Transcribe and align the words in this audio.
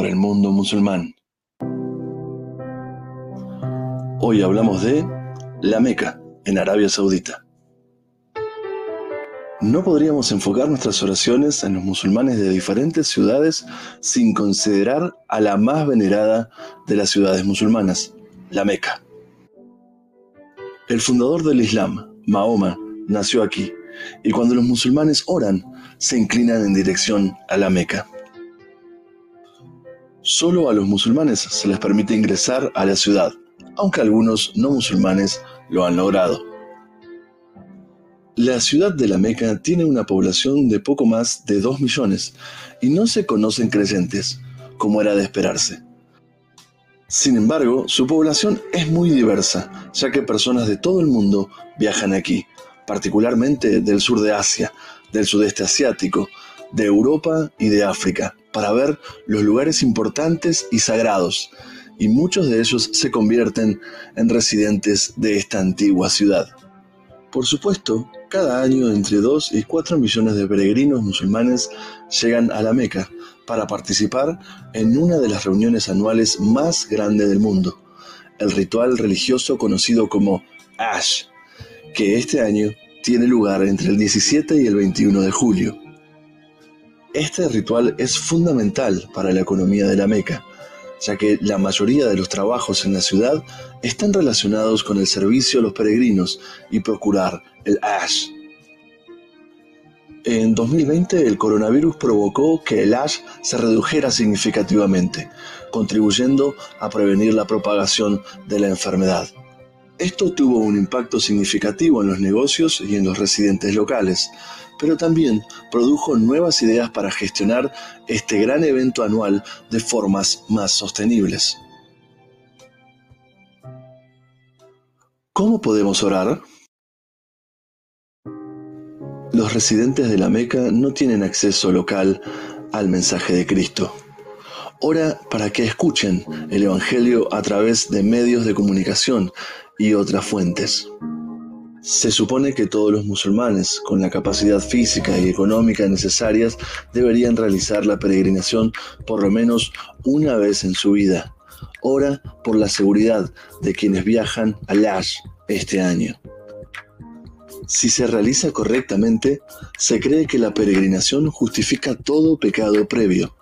por 0.00 0.08
el 0.08 0.16
mundo 0.16 0.50
musulmán. 0.50 1.14
Hoy 4.18 4.40
hablamos 4.40 4.82
de 4.82 5.06
la 5.60 5.78
Meca, 5.78 6.18
en 6.46 6.56
Arabia 6.56 6.88
Saudita. 6.88 7.44
No 9.60 9.84
podríamos 9.84 10.32
enfocar 10.32 10.70
nuestras 10.70 11.02
oraciones 11.02 11.62
en 11.64 11.74
los 11.74 11.84
musulmanes 11.84 12.38
de 12.38 12.48
diferentes 12.48 13.08
ciudades 13.08 13.66
sin 14.00 14.32
considerar 14.32 15.12
a 15.28 15.38
la 15.38 15.58
más 15.58 15.86
venerada 15.86 16.48
de 16.86 16.96
las 16.96 17.10
ciudades 17.10 17.44
musulmanas, 17.44 18.14
la 18.48 18.64
Meca. 18.64 19.02
El 20.88 21.02
fundador 21.02 21.44
del 21.44 21.60
Islam, 21.60 22.10
Mahoma, 22.26 22.78
nació 23.06 23.42
aquí, 23.42 23.70
y 24.24 24.30
cuando 24.30 24.54
los 24.54 24.64
musulmanes 24.64 25.24
oran, 25.26 25.62
se 25.98 26.16
inclinan 26.16 26.64
en 26.64 26.72
dirección 26.72 27.36
a 27.50 27.58
la 27.58 27.68
Meca. 27.68 28.06
Solo 30.22 30.68
a 30.68 30.74
los 30.74 30.86
musulmanes 30.86 31.40
se 31.40 31.66
les 31.66 31.78
permite 31.78 32.14
ingresar 32.14 32.70
a 32.74 32.84
la 32.84 32.94
ciudad, 32.94 33.32
aunque 33.76 34.02
algunos 34.02 34.52
no 34.54 34.70
musulmanes 34.70 35.40
lo 35.70 35.86
han 35.86 35.96
logrado. 35.96 36.44
La 38.36 38.60
ciudad 38.60 38.92
de 38.92 39.08
la 39.08 39.16
Meca 39.16 39.62
tiene 39.62 39.86
una 39.86 40.04
población 40.04 40.68
de 40.68 40.78
poco 40.78 41.06
más 41.06 41.46
de 41.46 41.60
2 41.60 41.80
millones 41.80 42.34
y 42.82 42.90
no 42.90 43.06
se 43.06 43.24
conocen 43.24 43.70
creyentes, 43.70 44.40
como 44.76 45.00
era 45.00 45.14
de 45.14 45.22
esperarse. 45.22 45.82
Sin 47.08 47.38
embargo, 47.38 47.84
su 47.88 48.06
población 48.06 48.60
es 48.74 48.90
muy 48.90 49.08
diversa, 49.08 49.90
ya 49.94 50.10
que 50.10 50.22
personas 50.22 50.68
de 50.68 50.76
todo 50.76 51.00
el 51.00 51.06
mundo 51.06 51.48
viajan 51.78 52.12
aquí, 52.12 52.44
particularmente 52.86 53.80
del 53.80 54.02
sur 54.02 54.20
de 54.20 54.32
Asia, 54.32 54.70
del 55.12 55.24
sudeste 55.24 55.62
asiático, 55.62 56.28
de 56.72 56.84
Europa 56.84 57.50
y 57.58 57.68
de 57.68 57.84
África, 57.84 58.34
para 58.52 58.72
ver 58.72 58.98
los 59.26 59.42
lugares 59.42 59.82
importantes 59.82 60.66
y 60.70 60.78
sagrados, 60.80 61.50
y 61.98 62.08
muchos 62.08 62.48
de 62.48 62.60
ellos 62.60 62.90
se 62.92 63.10
convierten 63.10 63.80
en 64.16 64.28
residentes 64.28 65.12
de 65.16 65.36
esta 65.36 65.60
antigua 65.60 66.08
ciudad. 66.08 66.48
Por 67.30 67.46
supuesto, 67.46 68.10
cada 68.28 68.62
año 68.62 68.90
entre 68.90 69.18
2 69.18 69.52
y 69.52 69.62
4 69.64 69.98
millones 69.98 70.34
de 70.34 70.48
peregrinos 70.48 71.02
musulmanes 71.02 71.68
llegan 72.20 72.50
a 72.50 72.62
la 72.62 72.72
Meca 72.72 73.08
para 73.46 73.66
participar 73.66 74.38
en 74.72 74.96
una 74.96 75.18
de 75.18 75.28
las 75.28 75.44
reuniones 75.44 75.88
anuales 75.88 76.40
más 76.40 76.88
grandes 76.88 77.28
del 77.28 77.40
mundo, 77.40 77.80
el 78.38 78.50
ritual 78.50 78.96
religioso 78.96 79.58
conocido 79.58 80.08
como 80.08 80.42
Ash, 80.78 81.24
que 81.94 82.16
este 82.16 82.40
año 82.40 82.70
tiene 83.02 83.26
lugar 83.26 83.62
entre 83.62 83.88
el 83.88 83.98
17 83.98 84.62
y 84.62 84.66
el 84.66 84.76
21 84.76 85.20
de 85.20 85.30
julio. 85.30 85.89
Este 87.12 87.48
ritual 87.48 87.96
es 87.98 88.16
fundamental 88.16 89.08
para 89.12 89.32
la 89.32 89.40
economía 89.40 89.88
de 89.88 89.96
la 89.96 90.06
Meca, 90.06 90.44
ya 91.00 91.16
que 91.16 91.38
la 91.40 91.58
mayoría 91.58 92.06
de 92.06 92.16
los 92.16 92.28
trabajos 92.28 92.84
en 92.84 92.92
la 92.92 93.00
ciudad 93.00 93.42
están 93.82 94.12
relacionados 94.12 94.84
con 94.84 94.96
el 94.98 95.08
servicio 95.08 95.58
a 95.58 95.62
los 95.64 95.72
peregrinos 95.72 96.38
y 96.70 96.78
procurar 96.78 97.42
el 97.64 97.80
Ash. 97.82 98.28
En 100.24 100.54
2020 100.54 101.26
el 101.26 101.36
coronavirus 101.36 101.96
provocó 101.96 102.62
que 102.62 102.84
el 102.84 102.94
Ash 102.94 103.16
se 103.42 103.56
redujera 103.56 104.12
significativamente, 104.12 105.28
contribuyendo 105.72 106.54
a 106.78 106.90
prevenir 106.90 107.34
la 107.34 107.46
propagación 107.46 108.22
de 108.46 108.60
la 108.60 108.68
enfermedad. 108.68 109.28
Esto 109.98 110.32
tuvo 110.32 110.58
un 110.58 110.76
impacto 110.76 111.18
significativo 111.18 112.02
en 112.02 112.08
los 112.08 112.20
negocios 112.20 112.80
y 112.80 112.96
en 112.96 113.04
los 113.04 113.18
residentes 113.18 113.74
locales, 113.74 114.30
pero 114.80 114.96
también 114.96 115.42
produjo 115.70 116.16
nuevas 116.16 116.62
ideas 116.62 116.90
para 116.90 117.10
gestionar 117.10 117.72
este 118.08 118.40
gran 118.40 118.64
evento 118.64 119.02
anual 119.02 119.44
de 119.70 119.78
formas 119.78 120.44
más 120.48 120.72
sostenibles. 120.72 121.56
¿Cómo 125.32 125.60
podemos 125.60 126.02
orar? 126.02 126.40
Los 129.32 129.54
residentes 129.54 130.10
de 130.10 130.18
la 130.18 130.28
Meca 130.28 130.70
no 130.72 130.92
tienen 130.92 131.22
acceso 131.22 131.70
local 131.70 132.20
al 132.72 132.88
mensaje 132.88 133.32
de 133.32 133.46
Cristo. 133.46 133.94
Ora 134.80 135.20
para 135.30 135.50
que 135.50 135.64
escuchen 135.64 136.24
el 136.50 136.64
Evangelio 136.64 137.32
a 137.32 137.42
través 137.42 137.90
de 137.90 138.02
medios 138.02 138.44
de 138.44 138.54
comunicación 138.54 139.30
y 139.78 139.94
otras 139.94 140.24
fuentes. 140.24 140.88
Se 141.82 142.10
supone 142.10 142.52
que 142.52 142.66
todos 142.66 142.92
los 142.92 143.06
musulmanes 143.06 143.80
con 143.84 144.02
la 144.02 144.10
capacidad 144.10 144.60
física 144.60 145.16
y 145.18 145.30
económica 145.30 145.86
necesarias 145.88 146.58
deberían 146.92 147.36
realizar 147.36 147.86
la 147.86 147.98
peregrinación 147.98 148.72
por 149.06 149.22
lo 149.22 149.30
menos 149.30 149.72
una 150.04 150.36
vez 150.36 150.62
en 150.64 150.74
su 150.74 150.92
vida. 150.92 151.34
Ora 151.80 152.22
por 152.44 152.56
la 152.56 152.68
seguridad 152.68 153.32
de 153.62 153.72
quienes 153.72 154.04
viajan 154.04 154.56
al 154.66 154.84
Hajj 154.84 155.22
este 155.48 155.80
año. 155.80 156.20
Si 157.66 157.88
se 157.88 158.06
realiza 158.06 158.52
correctamente, 158.52 159.40
se 159.78 160.00
cree 160.00 160.26
que 160.26 160.38
la 160.38 160.52
peregrinación 160.52 161.30
justifica 161.30 161.94
todo 161.94 162.38
pecado 162.38 162.86
previo. 162.88 163.34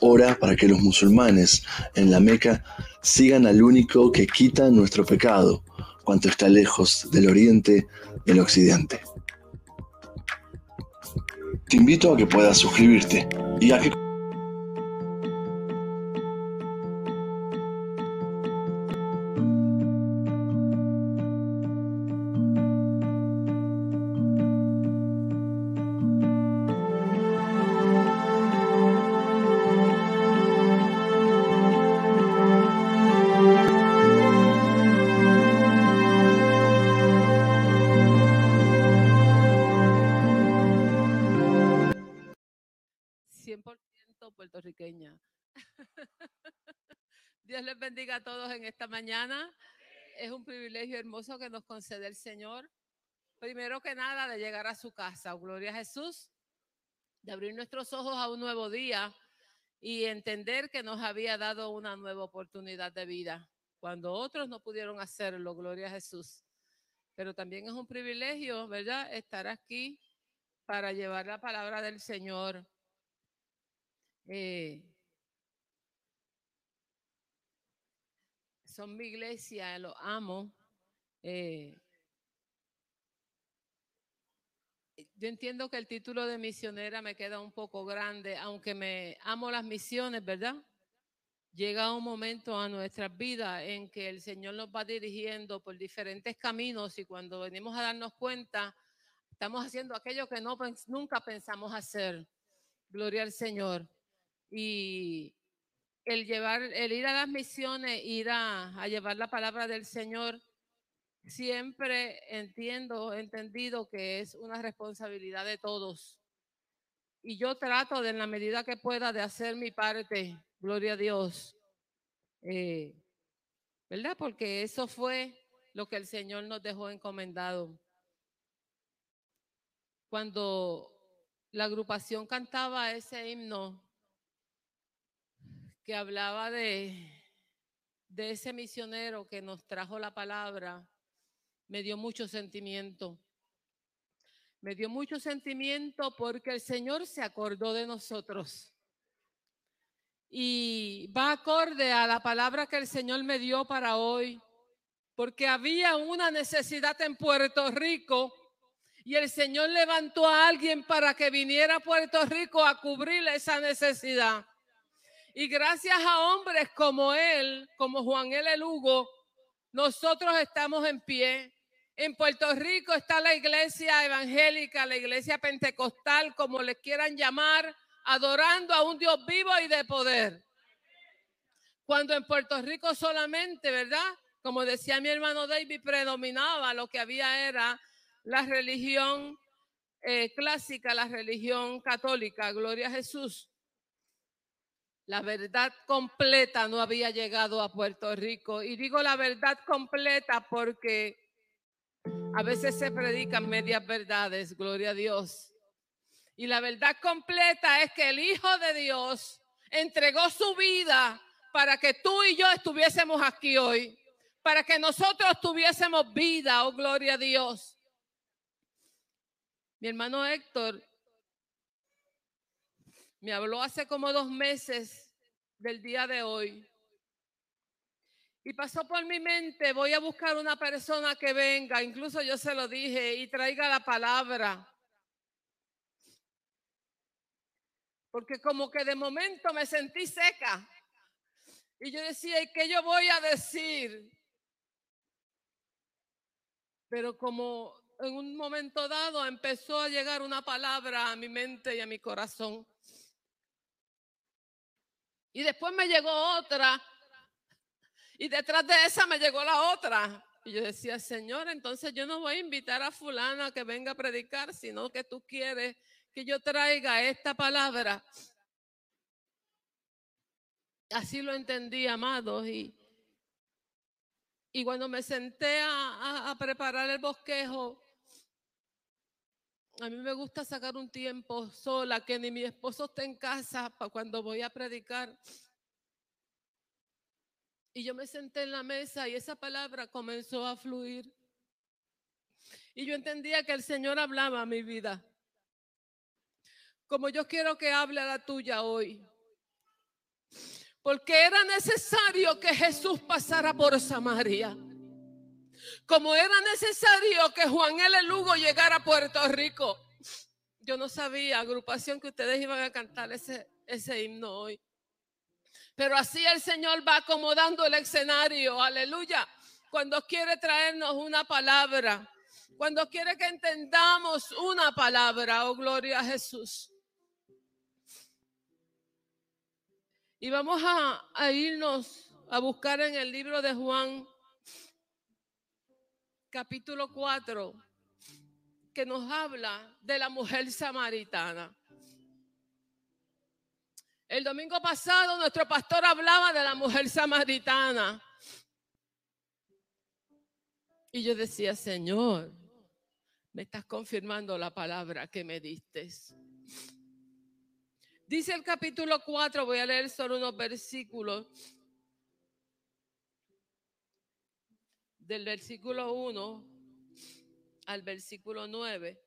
Ora 0.00 0.38
para 0.38 0.54
que 0.54 0.68
los 0.68 0.80
musulmanes 0.80 1.64
en 1.96 2.12
la 2.12 2.20
Meca 2.20 2.62
sigan 3.02 3.46
al 3.46 3.62
único 3.62 4.12
que 4.12 4.26
quita 4.26 4.70
nuestro 4.70 5.04
pecado, 5.04 5.62
cuanto 6.04 6.28
está 6.28 6.48
lejos 6.48 7.08
del 7.10 7.28
oriente 7.28 7.86
del 8.26 8.40
occidente. 8.40 9.00
Te 11.68 11.76
invito 11.76 12.12
a 12.12 12.16
que 12.16 12.26
puedas 12.26 12.58
suscribirte 12.58 13.28
y 13.60 13.72
a 13.72 13.80
que 13.80 14.03
mañana. 49.04 49.54
Es 50.16 50.30
un 50.30 50.46
privilegio 50.46 50.98
hermoso 50.98 51.38
que 51.38 51.50
nos 51.50 51.62
concede 51.66 52.06
el 52.06 52.16
Señor. 52.16 52.70
Primero 53.38 53.82
que 53.82 53.94
nada, 53.94 54.26
de 54.28 54.38
llegar 54.38 54.66
a 54.66 54.74
su 54.74 54.92
casa. 54.92 55.34
Gloria 55.34 55.72
a 55.72 55.74
Jesús. 55.74 56.30
De 57.20 57.32
abrir 57.32 57.54
nuestros 57.54 57.92
ojos 57.92 58.14
a 58.16 58.30
un 58.30 58.40
nuevo 58.40 58.70
día 58.70 59.14
y 59.82 60.06
entender 60.06 60.70
que 60.70 60.82
nos 60.82 61.02
había 61.02 61.36
dado 61.36 61.68
una 61.68 61.96
nueva 61.96 62.24
oportunidad 62.24 62.92
de 62.92 63.04
vida 63.04 63.46
cuando 63.78 64.10
otros 64.10 64.48
no 64.48 64.60
pudieron 64.60 64.98
hacerlo. 64.98 65.54
Gloria 65.54 65.88
a 65.88 65.90
Jesús. 65.90 66.42
Pero 67.14 67.34
también 67.34 67.66
es 67.66 67.72
un 67.72 67.86
privilegio, 67.86 68.66
¿verdad? 68.68 69.12
Estar 69.12 69.46
aquí 69.46 70.00
para 70.64 70.94
llevar 70.94 71.26
la 71.26 71.42
palabra 71.42 71.82
del 71.82 72.00
Señor 72.00 72.66
eh, 74.28 74.82
son 78.74 78.96
mi 78.96 79.04
iglesia, 79.04 79.78
lo 79.78 79.96
amo. 79.98 80.52
Eh, 81.22 81.80
yo 85.14 85.28
entiendo 85.28 85.70
que 85.70 85.76
el 85.76 85.86
título 85.86 86.26
de 86.26 86.38
misionera 86.38 87.00
me 87.00 87.14
queda 87.14 87.38
un 87.40 87.52
poco 87.52 87.84
grande, 87.84 88.36
aunque 88.36 88.74
me 88.74 89.16
amo 89.20 89.48
las 89.52 89.64
misiones, 89.64 90.24
¿verdad? 90.24 90.56
Llega 91.52 91.94
un 91.94 92.02
momento 92.02 92.58
a 92.58 92.68
nuestras 92.68 93.16
vidas 93.16 93.62
en 93.62 93.88
que 93.88 94.08
el 94.08 94.20
Señor 94.20 94.54
nos 94.54 94.74
va 94.74 94.84
dirigiendo 94.84 95.62
por 95.62 95.78
diferentes 95.78 96.36
caminos 96.36 96.98
y 96.98 97.04
cuando 97.04 97.38
venimos 97.38 97.78
a 97.78 97.82
darnos 97.82 98.12
cuenta, 98.14 98.76
estamos 99.30 99.64
haciendo 99.64 99.94
aquello 99.94 100.28
que 100.28 100.40
no, 100.40 100.58
nunca 100.88 101.20
pensamos 101.20 101.72
hacer. 101.72 102.26
Gloria 102.88 103.22
al 103.22 103.30
Señor. 103.30 103.88
Y 104.50 105.32
el 106.04 106.26
llevar, 106.26 106.62
el 106.62 106.92
ir 106.92 107.06
a 107.06 107.14
las 107.14 107.28
misiones, 107.28 108.02
ir 108.04 108.28
a, 108.30 108.86
llevar 108.88 109.16
la 109.16 109.28
palabra 109.28 109.66
del 109.66 109.86
Señor, 109.86 110.40
siempre 111.24 112.20
entiendo, 112.28 113.14
entendido 113.14 113.88
que 113.88 114.20
es 114.20 114.34
una 114.34 114.60
responsabilidad 114.60 115.44
de 115.44 115.58
todos. 115.58 116.18
Y 117.22 117.38
yo 117.38 117.54
trato 117.56 118.02
de 118.02 118.10
en 118.10 118.18
la 118.18 118.26
medida 118.26 118.64
que 118.64 118.76
pueda 118.76 119.12
de 119.12 119.22
hacer 119.22 119.56
mi 119.56 119.70
parte, 119.70 120.38
gloria 120.58 120.92
a 120.92 120.96
Dios. 120.96 121.56
Eh, 122.42 122.94
¿Verdad? 123.88 124.16
Porque 124.18 124.62
eso 124.62 124.86
fue 124.86 125.34
lo 125.72 125.88
que 125.88 125.96
el 125.96 126.06
Señor 126.06 126.44
nos 126.44 126.62
dejó 126.62 126.90
encomendado. 126.90 127.78
Cuando 130.10 130.94
la 131.50 131.64
agrupación 131.64 132.26
cantaba 132.26 132.92
ese 132.92 133.30
himno, 133.30 133.83
que 135.84 135.94
hablaba 135.94 136.50
de, 136.50 137.12
de 138.08 138.30
ese 138.30 138.54
misionero 138.54 139.28
que 139.28 139.42
nos 139.42 139.66
trajo 139.66 139.98
la 139.98 140.14
palabra, 140.14 140.88
me 141.68 141.82
dio 141.82 141.98
mucho 141.98 142.26
sentimiento. 142.26 143.18
Me 144.62 144.74
dio 144.74 144.88
mucho 144.88 145.20
sentimiento 145.20 146.16
porque 146.16 146.52
el 146.52 146.60
Señor 146.62 147.06
se 147.06 147.20
acordó 147.20 147.74
de 147.74 147.86
nosotros. 147.86 148.72
Y 150.30 151.12
va 151.14 151.32
acorde 151.32 151.92
a 151.92 152.06
la 152.06 152.20
palabra 152.20 152.66
que 152.66 152.78
el 152.78 152.86
Señor 152.86 153.22
me 153.22 153.38
dio 153.38 153.66
para 153.66 153.98
hoy, 153.98 154.40
porque 155.14 155.46
había 155.46 155.96
una 155.96 156.30
necesidad 156.30 156.98
en 157.02 157.14
Puerto 157.14 157.70
Rico 157.70 158.32
y 159.04 159.16
el 159.16 159.28
Señor 159.28 159.68
levantó 159.68 160.26
a 160.26 160.48
alguien 160.48 160.82
para 160.82 161.12
que 161.12 161.28
viniera 161.28 161.76
a 161.76 161.80
Puerto 161.80 162.24
Rico 162.24 162.64
a 162.64 162.80
cubrir 162.80 163.28
esa 163.28 163.60
necesidad. 163.60 164.46
Y 165.36 165.48
gracias 165.48 165.98
a 165.98 166.20
hombres 166.20 166.68
como 166.76 167.12
él, 167.12 167.68
como 167.76 168.04
Juan 168.04 168.32
L. 168.32 168.56
Lugo, 168.56 169.10
nosotros 169.72 170.38
estamos 170.38 170.86
en 170.86 171.00
pie. 171.00 171.52
En 171.96 172.14
Puerto 172.14 172.54
Rico 172.54 172.94
está 172.94 173.20
la 173.20 173.34
iglesia 173.34 174.04
evangélica, 174.04 174.86
la 174.86 174.96
iglesia 174.96 175.38
pentecostal, 175.38 176.36
como 176.36 176.62
le 176.62 176.76
quieran 176.76 177.16
llamar, 177.16 177.76
adorando 178.04 178.74
a 178.74 178.84
un 178.84 178.96
Dios 178.96 179.26
vivo 179.26 179.50
y 179.60 179.66
de 179.66 179.84
poder. 179.84 180.44
Cuando 181.84 182.14
en 182.14 182.24
Puerto 182.24 182.62
Rico 182.62 182.94
solamente, 182.94 183.72
¿verdad? 183.72 184.14
Como 184.40 184.64
decía 184.64 185.00
mi 185.00 185.08
hermano 185.08 185.48
David, 185.48 185.80
predominaba 185.82 186.74
lo 186.74 186.86
que 186.86 187.00
había 187.00 187.48
era 187.48 187.80
la 188.22 188.42
religión 188.42 189.36
eh, 190.00 190.32
clásica, 190.36 190.94
la 190.94 191.08
religión 191.08 191.80
católica, 191.80 192.52
gloria 192.52 192.86
a 192.86 192.92
Jesús. 192.92 193.50
La 195.06 195.20
verdad 195.20 195.72
completa 195.86 196.66
no 196.66 196.80
había 196.80 197.10
llegado 197.10 197.60
a 197.60 197.72
Puerto 197.72 198.14
Rico. 198.16 198.62
Y 198.62 198.76
digo 198.76 199.02
la 199.02 199.16
verdad 199.16 199.58
completa 199.66 200.46
porque 200.48 201.18
a 202.34 202.42
veces 202.42 202.78
se 202.78 202.90
predican 202.90 203.48
medias 203.48 203.86
verdades, 203.86 204.56
gloria 204.56 204.90
a 204.90 204.94
Dios. 204.94 205.52
Y 206.36 206.46
la 206.46 206.60
verdad 206.60 206.96
completa 207.02 207.82
es 207.82 207.92
que 207.92 208.08
el 208.08 208.18
Hijo 208.18 208.58
de 208.58 208.74
Dios 208.74 209.40
entregó 209.70 210.30
su 210.30 210.54
vida 210.56 211.20
para 211.52 211.76
que 211.76 211.94
tú 211.94 212.24
y 212.24 212.34
yo 212.34 212.50
estuviésemos 212.50 213.22
aquí 213.22 213.56
hoy, 213.56 213.96
para 214.42 214.64
que 214.64 214.78
nosotros 214.78 215.38
tuviésemos 215.40 216.12
vida, 216.12 216.64
oh 216.64 216.72
gloria 216.72 217.14
a 217.14 217.18
Dios. 217.18 217.78
Mi 219.78 219.88
hermano 219.88 220.26
Héctor 220.26 220.82
me 223.24 223.32
habló 223.32 223.62
hace 223.62 223.86
como 223.86 224.12
dos 224.12 224.30
meses 224.30 225.10
del 225.56 225.80
día 225.80 226.06
de 226.06 226.22
hoy. 226.22 226.70
Y 228.44 228.52
pasó 228.52 228.86
por 228.86 229.02
mi 229.06 229.18
mente, 229.18 229.72
voy 229.72 229.94
a 229.94 229.98
buscar 229.98 230.36
una 230.36 230.56
persona 230.56 231.16
que 231.16 231.32
venga, 231.32 231.82
incluso 231.82 232.20
yo 232.20 232.36
se 232.36 232.54
lo 232.54 232.68
dije, 232.68 233.14
y 233.14 233.28
traiga 233.28 233.66
la 233.70 233.80
palabra. 233.80 234.70
Porque 238.10 238.38
como 238.40 238.70
que 238.70 238.84
de 238.84 238.94
momento 238.94 239.54
me 239.54 239.64
sentí 239.64 240.06
seca. 240.06 240.68
Y 241.80 241.90
yo 241.92 242.02
decía, 242.02 242.42
¿y 242.42 242.52
qué 242.52 242.68
yo 242.68 242.82
voy 242.82 243.08
a 243.08 243.20
decir? 243.22 244.12
Pero 246.90 247.16
como 247.16 247.72
en 248.00 248.18
un 248.18 248.36
momento 248.36 248.86
dado 248.86 249.24
empezó 249.24 249.80
a 249.80 249.88
llegar 249.88 250.20
una 250.20 250.42
palabra 250.42 251.10
a 251.10 251.16
mi 251.16 251.30
mente 251.30 251.74
y 251.74 251.80
a 251.80 251.86
mi 251.86 251.98
corazón. 251.98 252.68
Y 255.34 255.42
después 255.42 255.74
me 255.74 255.88
llegó 255.88 256.10
otra. 256.38 256.80
Y 258.16 258.28
detrás 258.28 258.64
de 258.66 258.86
esa 258.86 259.04
me 259.06 259.18
llegó 259.18 259.42
la 259.44 259.72
otra. 259.72 260.24
Y 260.44 260.52
yo 260.52 260.62
decía, 260.62 261.00
Señor, 261.00 261.48
entonces 261.48 261.92
yo 261.92 262.06
no 262.06 262.20
voy 262.20 262.36
a 262.36 262.38
invitar 262.38 262.80
a 262.82 262.92
fulana 262.92 263.50
que 263.50 263.64
venga 263.64 263.92
a 263.92 263.96
predicar, 263.96 264.54
sino 264.54 264.90
que 264.90 265.02
tú 265.02 265.20
quieres 265.26 265.76
que 266.12 266.24
yo 266.24 266.38
traiga 266.38 267.02
esta 267.02 267.34
palabra. 267.34 268.04
Así 270.90 271.20
lo 271.20 271.34
entendí, 271.34 271.88
amados. 271.88 272.46
Y, 272.46 272.72
y 274.52 274.62
cuando 274.62 274.88
me 274.88 275.02
senté 275.02 275.62
a, 275.62 276.30
a 276.30 276.38
preparar 276.38 276.88
el 276.90 276.98
bosquejo, 276.98 277.83
a 279.80 279.90
mí 279.90 279.96
me 279.96 280.12
gusta 280.12 280.44
sacar 280.44 280.76
un 280.76 280.88
tiempo 280.88 281.48
sola, 281.50 282.04
que 282.04 282.18
ni 282.18 282.30
mi 282.30 282.44
esposo 282.44 282.84
esté 282.84 283.04
en 283.04 283.16
casa 283.16 283.70
para 283.70 283.90
cuando 283.90 284.22
voy 284.22 284.42
a 284.42 284.50
predicar. 284.50 285.16
Y 287.72 287.82
yo 287.82 287.94
me 287.94 288.06
senté 288.06 288.44
en 288.44 288.52
la 288.52 288.62
mesa 288.62 289.08
y 289.08 289.14
esa 289.14 289.34
palabra 289.34 289.88
comenzó 289.88 290.46
a 290.46 290.56
fluir. 290.56 291.12
Y 292.74 292.86
yo 292.86 292.94
entendía 292.94 293.42
que 293.42 293.52
el 293.52 293.62
Señor 293.62 293.98
hablaba 293.98 294.42
a 294.42 294.46
mi 294.46 294.62
vida. 294.62 295.04
Como 296.86 297.08
yo 297.08 297.26
quiero 297.26 297.58
que 297.58 297.72
hable 297.72 298.00
a 298.00 298.06
la 298.06 298.24
tuya 298.24 298.62
hoy. 298.62 299.04
Porque 300.82 301.24
era 301.24 301.42
necesario 301.44 302.38
que 302.38 302.54
Jesús 302.54 303.00
pasara 303.00 303.54
por 303.54 303.80
Samaria 303.80 304.56
como 305.86 306.14
era 306.14 306.40
necesario 306.52 307.32
que 307.34 307.48
Juan 307.48 307.78
L. 307.80 308.02
Lugo 308.02 308.34
llegara 308.34 308.76
a 308.76 308.84
Puerto 308.84 309.26
Rico. 309.28 309.78
Yo 310.60 310.76
no 310.76 310.88
sabía, 310.88 311.40
agrupación, 311.40 312.00
que 312.00 312.08
ustedes 312.08 312.40
iban 312.40 312.62
a 312.62 312.72
cantar 312.72 313.12
ese, 313.12 313.48
ese 313.66 314.02
himno 314.02 314.30
hoy. 314.30 314.60
Pero 315.76 315.96
así 315.96 316.24
el 316.24 316.40
Señor 316.40 316.86
va 316.86 316.96
acomodando 316.96 317.66
el 317.66 317.74
escenario, 317.74 318.62
aleluya, 318.62 319.28
cuando 319.70 320.00
quiere 320.02 320.36
traernos 320.36 320.94
una 320.94 321.24
palabra, 321.24 322.08
cuando 322.56 322.88
quiere 322.88 323.16
que 323.16 323.26
entendamos 323.26 324.30
una 324.32 324.72
palabra, 324.72 325.50
oh 325.50 325.56
gloria 325.56 326.00
a 326.00 326.04
Jesús. 326.04 326.70
Y 330.20 330.30
vamos 330.30 330.62
a, 330.64 331.04
a 331.12 331.32
irnos 331.32 332.14
a 332.30 332.38
buscar 332.38 332.80
en 332.80 332.94
el 332.94 333.10
libro 333.10 333.42
de 333.42 333.52
Juan 333.52 334.06
capítulo 336.34 336.92
4, 336.92 337.54
que 338.74 338.84
nos 338.84 339.08
habla 339.08 339.78
de 339.80 340.00
la 340.00 340.08
mujer 340.08 340.50
samaritana. 340.50 341.56
El 344.08 344.24
domingo 344.24 344.60
pasado 344.60 345.16
nuestro 345.16 345.46
pastor 345.46 345.84
hablaba 345.84 346.32
de 346.32 346.42
la 346.42 346.56
mujer 346.56 346.88
samaritana. 346.90 348.02
Y 350.90 351.04
yo 351.04 351.14
decía, 351.14 351.54
Señor, 351.54 352.32
me 353.32 353.42
estás 353.42 353.64
confirmando 353.64 354.36
la 354.36 354.52
palabra 354.52 355.06
que 355.06 355.22
me 355.22 355.38
diste. 355.38 355.88
Dice 358.06 358.34
el 358.34 358.42
capítulo 358.42 359.04
4, 359.04 359.46
voy 359.46 359.60
a 359.60 359.66
leer 359.66 359.88
solo 359.88 360.16
unos 360.16 360.36
versículos. 360.36 361.28
Del 365.06 365.24
versículo 365.24 365.92
1 365.92 366.44
al 367.66 367.82
versículo 367.82 368.46
9, 368.46 369.00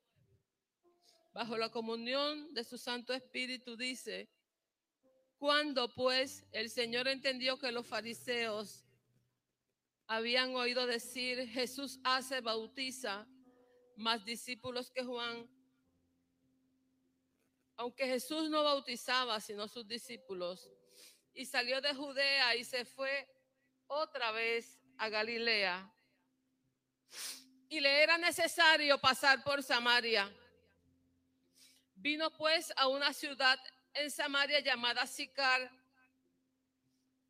bajo 1.32 1.56
la 1.56 1.70
comunión 1.70 2.52
de 2.54 2.64
su 2.64 2.78
Santo 2.78 3.12
Espíritu 3.12 3.76
dice, 3.76 4.28
cuando 5.38 5.92
pues 5.94 6.44
el 6.52 6.70
Señor 6.70 7.06
entendió 7.08 7.58
que 7.58 7.70
los 7.70 7.86
fariseos 7.86 8.84
habían 10.06 10.54
oído 10.56 10.86
decir, 10.86 11.48
Jesús 11.48 12.00
hace, 12.02 12.40
bautiza 12.40 13.26
más 13.96 14.24
discípulos 14.24 14.90
que 14.90 15.04
Juan, 15.04 15.48
aunque 17.76 18.06
Jesús 18.06 18.50
no 18.50 18.64
bautizaba 18.64 19.40
sino 19.40 19.68
sus 19.68 19.86
discípulos, 19.86 20.70
y 21.34 21.44
salió 21.44 21.80
de 21.80 21.94
Judea 21.94 22.56
y 22.56 22.64
se 22.64 22.84
fue 22.84 23.28
otra 23.86 24.32
vez 24.32 24.77
a 24.98 25.08
Galilea. 25.08 25.90
Y 27.68 27.80
le 27.80 28.02
era 28.02 28.18
necesario 28.18 28.98
pasar 28.98 29.42
por 29.44 29.62
Samaria. 29.62 30.30
Vino 31.94 32.30
pues 32.36 32.72
a 32.76 32.86
una 32.88 33.12
ciudad 33.12 33.58
en 33.94 34.10
Samaria 34.10 34.60
llamada 34.60 35.06
Sicar, 35.06 35.70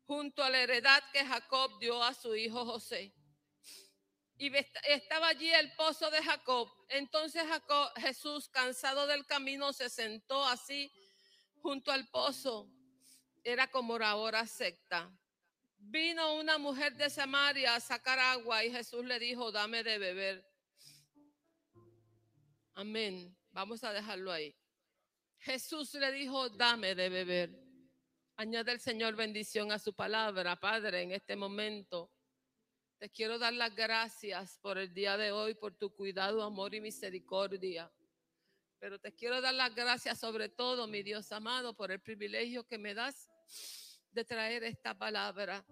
junto 0.05 0.43
a 0.43 0.49
la 0.49 0.61
heredad 0.61 1.03
que 1.11 1.25
Jacob 1.25 1.79
dio 1.79 2.03
a 2.03 2.13
su 2.13 2.35
hijo 2.35 2.65
José. 2.65 3.13
Y 4.37 4.51
estaba 4.87 5.27
allí 5.27 5.49
el 5.49 5.73
pozo 5.75 6.09
de 6.09 6.23
Jacob. 6.23 6.71
Entonces 6.87 7.45
Jacob, 7.45 7.91
Jesús, 7.97 8.47
cansado 8.49 9.05
del 9.05 9.25
camino, 9.25 9.73
se 9.73 9.89
sentó 9.89 10.45
así 10.45 10.91
junto 11.61 11.91
al 11.91 12.07
pozo. 12.07 12.71
Era 13.43 13.69
como 13.69 13.99
la 13.99 14.15
hora 14.15 14.47
secta. 14.47 15.11
Vino 15.81 16.35
una 16.35 16.57
mujer 16.57 16.95
de 16.95 17.09
Samaria 17.09 17.73
a 17.73 17.79
sacar 17.79 18.19
agua 18.19 18.63
y 18.63 18.71
Jesús 18.71 19.03
le 19.05 19.17
dijo, 19.17 19.51
dame 19.51 19.81
de 19.81 19.97
beber. 19.97 20.45
Amén. 22.73 23.35
Vamos 23.51 23.83
a 23.83 23.91
dejarlo 23.91 24.31
ahí. 24.31 24.55
Jesús 25.39 25.93
le 25.93 26.11
dijo, 26.11 26.49
dame 26.49 26.93
de 26.95 27.09
beber. 27.09 27.69
Añade 28.35 28.73
el 28.73 28.79
Señor 28.79 29.15
bendición 29.15 29.71
a 29.71 29.79
su 29.79 29.93
palabra, 29.93 30.59
Padre, 30.59 31.01
en 31.01 31.11
este 31.11 31.35
momento. 31.35 32.11
Te 32.97 33.09
quiero 33.09 33.39
dar 33.39 33.53
las 33.53 33.73
gracias 33.73 34.59
por 34.61 34.77
el 34.77 34.93
día 34.93 35.17
de 35.17 35.31
hoy, 35.31 35.55
por 35.55 35.73
tu 35.75 35.95
cuidado, 35.95 36.43
amor 36.43 36.75
y 36.75 36.81
misericordia. 36.81 37.91
Pero 38.79 38.99
te 38.99 39.13
quiero 39.13 39.41
dar 39.41 39.53
las 39.53 39.73
gracias 39.73 40.19
sobre 40.19 40.49
todo, 40.49 40.87
mi 40.87 41.03
Dios 41.03 41.31
amado, 41.31 41.73
por 41.75 41.91
el 41.91 42.01
privilegio 42.01 42.67
que 42.67 42.77
me 42.77 42.93
das 42.93 43.29
de 44.11 44.25
traer 44.25 44.63
esta 44.63 44.97
palabra. 44.97 45.65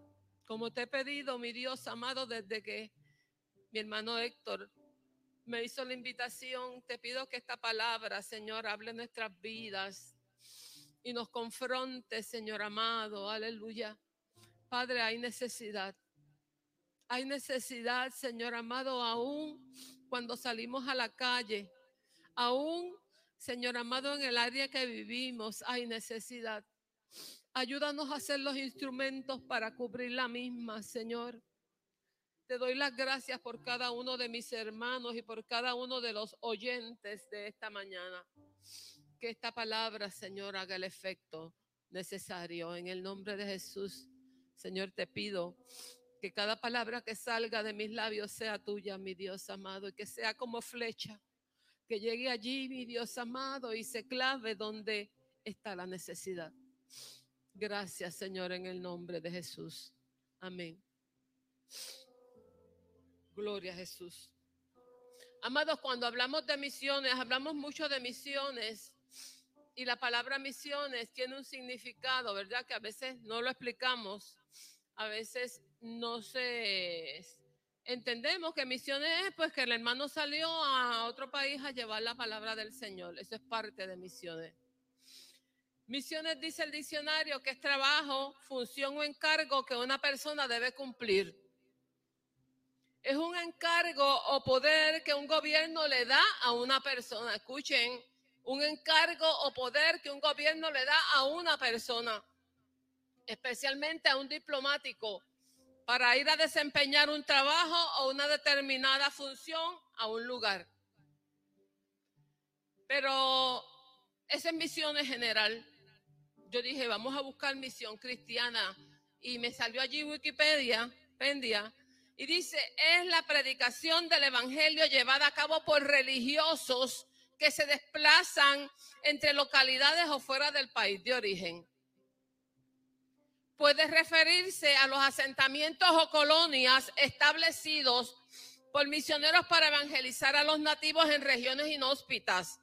Como 0.45 0.71
te 0.71 0.83
he 0.83 0.87
pedido, 0.87 1.37
mi 1.37 1.51
Dios 1.51 1.87
amado, 1.87 2.25
desde 2.25 2.61
que 2.61 2.91
mi 3.71 3.79
hermano 3.79 4.17
Héctor 4.17 4.71
me 5.45 5.63
hizo 5.63 5.83
la 5.85 5.93
invitación, 5.93 6.81
te 6.83 6.97
pido 6.99 7.27
que 7.27 7.37
esta 7.37 7.57
palabra, 7.57 8.21
Señor, 8.21 8.67
hable 8.67 8.93
nuestras 8.93 9.31
vidas 9.39 10.17
y 11.03 11.13
nos 11.13 11.29
confronte, 11.29 12.21
Señor 12.21 12.61
amado, 12.61 13.29
aleluya. 13.29 13.97
Padre, 14.67 15.01
hay 15.01 15.17
necesidad. 15.17 15.95
Hay 17.07 17.23
necesidad, 17.23 18.11
Señor 18.11 18.53
amado, 18.53 19.01
aún 19.01 19.71
cuando 20.09 20.35
salimos 20.35 20.87
a 20.87 20.95
la 20.95 21.07
calle, 21.07 21.71
aún, 22.35 22.93
Señor 23.37 23.77
amado, 23.77 24.15
en 24.15 24.23
el 24.23 24.37
área 24.37 24.67
que 24.67 24.85
vivimos, 24.85 25.63
hay 25.65 25.87
necesidad. 25.87 26.65
Ayúdanos 27.59 28.11
a 28.11 28.19
ser 28.19 28.39
los 28.41 28.55
instrumentos 28.55 29.41
para 29.41 29.75
cubrir 29.75 30.11
la 30.11 30.27
misma, 30.27 30.83
Señor. 30.83 31.41
Te 32.45 32.59
doy 32.59 32.75
las 32.75 32.95
gracias 32.95 33.39
por 33.39 33.63
cada 33.63 33.89
uno 33.89 34.15
de 34.15 34.29
mis 34.29 34.53
hermanos 34.53 35.15
y 35.15 35.23
por 35.23 35.43
cada 35.43 35.73
uno 35.73 35.99
de 35.99 36.13
los 36.13 36.35
oyentes 36.41 37.27
de 37.31 37.47
esta 37.47 37.71
mañana 37.71 38.23
que 39.19 39.31
esta 39.31 39.51
palabra, 39.51 40.11
Señor, 40.11 40.55
haga 40.55 40.75
el 40.75 40.83
efecto 40.83 41.55
necesario. 41.89 42.75
En 42.75 42.89
el 42.89 43.01
nombre 43.01 43.35
de 43.35 43.47
Jesús, 43.47 44.07
Señor, 44.53 44.91
te 44.91 45.07
pido 45.07 45.57
que 46.21 46.31
cada 46.31 46.61
palabra 46.61 47.01
que 47.01 47.15
salga 47.15 47.63
de 47.63 47.73
mis 47.73 47.89
labios 47.89 48.31
sea 48.31 48.63
tuya, 48.63 48.99
mi 48.99 49.15
Dios 49.15 49.49
amado, 49.49 49.87
y 49.87 49.93
que 49.93 50.05
sea 50.05 50.35
como 50.35 50.61
flecha, 50.61 51.19
que 51.87 51.99
llegue 51.99 52.29
allí, 52.29 52.69
mi 52.69 52.85
Dios 52.85 53.17
amado, 53.17 53.73
y 53.73 53.83
se 53.83 54.07
clave 54.07 54.53
donde 54.53 55.11
está 55.43 55.75
la 55.75 55.87
necesidad. 55.87 56.53
Gracias, 57.59 58.13
Señor, 58.13 58.51
en 58.51 58.67
el 58.67 58.79
nombre 58.79 59.19
de 59.19 59.31
Jesús. 59.31 59.91
Amén. 60.39 60.79
Gloria 63.31 63.73
a 63.73 63.75
Jesús. 63.75 64.29
Amados, 65.41 65.79
cuando 65.81 66.05
hablamos 66.05 66.45
de 66.45 66.55
misiones, 66.55 67.13
hablamos 67.13 67.55
mucho 67.55 67.89
de 67.89 67.99
misiones 67.99 68.93
y 69.73 69.85
la 69.85 69.95
palabra 69.95 70.37
misiones 70.37 71.11
tiene 71.13 71.35
un 71.35 71.43
significado, 71.43 72.35
¿verdad? 72.35 72.63
Que 72.63 72.75
a 72.75 72.79
veces 72.79 73.19
no 73.21 73.41
lo 73.41 73.49
explicamos, 73.49 74.37
a 74.93 75.07
veces 75.07 75.59
no 75.81 76.21
se 76.21 77.25
entendemos 77.85 78.53
que 78.53 78.67
misiones 78.67 79.09
es 79.25 79.33
pues 79.33 79.51
que 79.51 79.63
el 79.63 79.71
hermano 79.71 80.07
salió 80.07 80.47
a 80.47 81.05
otro 81.05 81.31
país 81.31 81.59
a 81.63 81.71
llevar 81.71 82.03
la 82.03 82.13
palabra 82.13 82.55
del 82.55 82.71
Señor. 82.71 83.17
Eso 83.17 83.33
es 83.33 83.41
parte 83.41 83.87
de 83.87 83.97
misiones. 83.97 84.66
Misiones 85.87 86.37
dice 86.41 86.63
el 86.63 86.71
diccionario 86.71 87.41
que 87.41 87.51
es 87.51 87.61
trabajo, 87.61 88.35
función 88.49 88.97
o 88.97 89.03
encargo 89.03 89.65
que 89.65 89.73
una 89.73 89.97
persona 89.97 90.45
debe 90.45 90.73
cumplir. 90.73 91.33
Es 93.01 93.15
un 93.15 93.33
encargo 93.37 94.05
o 94.31 94.43
poder 94.43 95.01
que 95.05 95.13
un 95.13 95.25
gobierno 95.25 95.87
le 95.87 96.03
da 96.03 96.21
a 96.41 96.51
una 96.51 96.81
persona. 96.81 97.33
Escuchen, 97.33 98.03
un 98.43 98.61
encargo 98.61 99.29
o 99.43 99.53
poder 99.53 100.01
que 100.01 100.11
un 100.11 100.19
gobierno 100.19 100.69
le 100.71 100.83
da 100.83 100.99
a 101.13 101.23
una 101.23 101.57
persona, 101.57 102.21
especialmente 103.25 104.09
a 104.09 104.17
un 104.17 104.27
diplomático, 104.27 105.23
para 105.85 106.17
ir 106.17 106.29
a 106.29 106.35
desempeñar 106.35 107.09
un 107.09 107.23
trabajo 107.23 108.01
o 108.01 108.09
una 108.09 108.27
determinada 108.27 109.09
función 109.09 109.79
a 109.95 110.07
un 110.07 110.27
lugar. 110.27 110.67
Pero 112.87 113.63
esa 114.27 114.49
es 114.49 114.55
misión 114.55 114.97
en 114.97 115.05
general. 115.05 115.76
Yo 116.49 116.61
dije, 116.61 116.87
vamos 116.87 117.15
a 117.17 117.21
buscar 117.21 117.55
misión 117.57 117.97
cristiana 117.97 118.75
y 119.19 119.37
me 119.37 119.51
salió 119.51 119.81
allí 119.81 120.03
Wikipedia, 120.05 120.89
Pendia, 121.17 121.73
y 122.15 122.25
dice, 122.25 122.57
es 122.77 123.05
la 123.07 123.21
predicación 123.23 124.07
del 124.07 124.23
Evangelio 124.23 124.85
llevada 124.85 125.27
a 125.27 125.33
cabo 125.33 125.63
por 125.65 125.83
religiosos 125.83 127.05
que 127.37 127.51
se 127.51 127.65
desplazan 127.65 128.69
entre 129.03 129.33
localidades 129.33 130.07
o 130.09 130.19
fuera 130.19 130.51
del 130.51 130.69
país 130.69 131.03
de 131.03 131.13
origen. 131.13 131.67
Puede 133.57 133.85
referirse 133.87 134.75
a 134.77 134.87
los 134.87 134.99
asentamientos 134.99 135.89
o 135.91 136.09
colonias 136.09 136.93
establecidos 136.95 138.15
por 138.71 138.87
misioneros 138.87 139.45
para 139.47 139.67
evangelizar 139.67 140.35
a 140.37 140.45
los 140.45 140.59
nativos 140.59 141.09
en 141.09 141.21
regiones 141.21 141.67
inhóspitas 141.67 142.61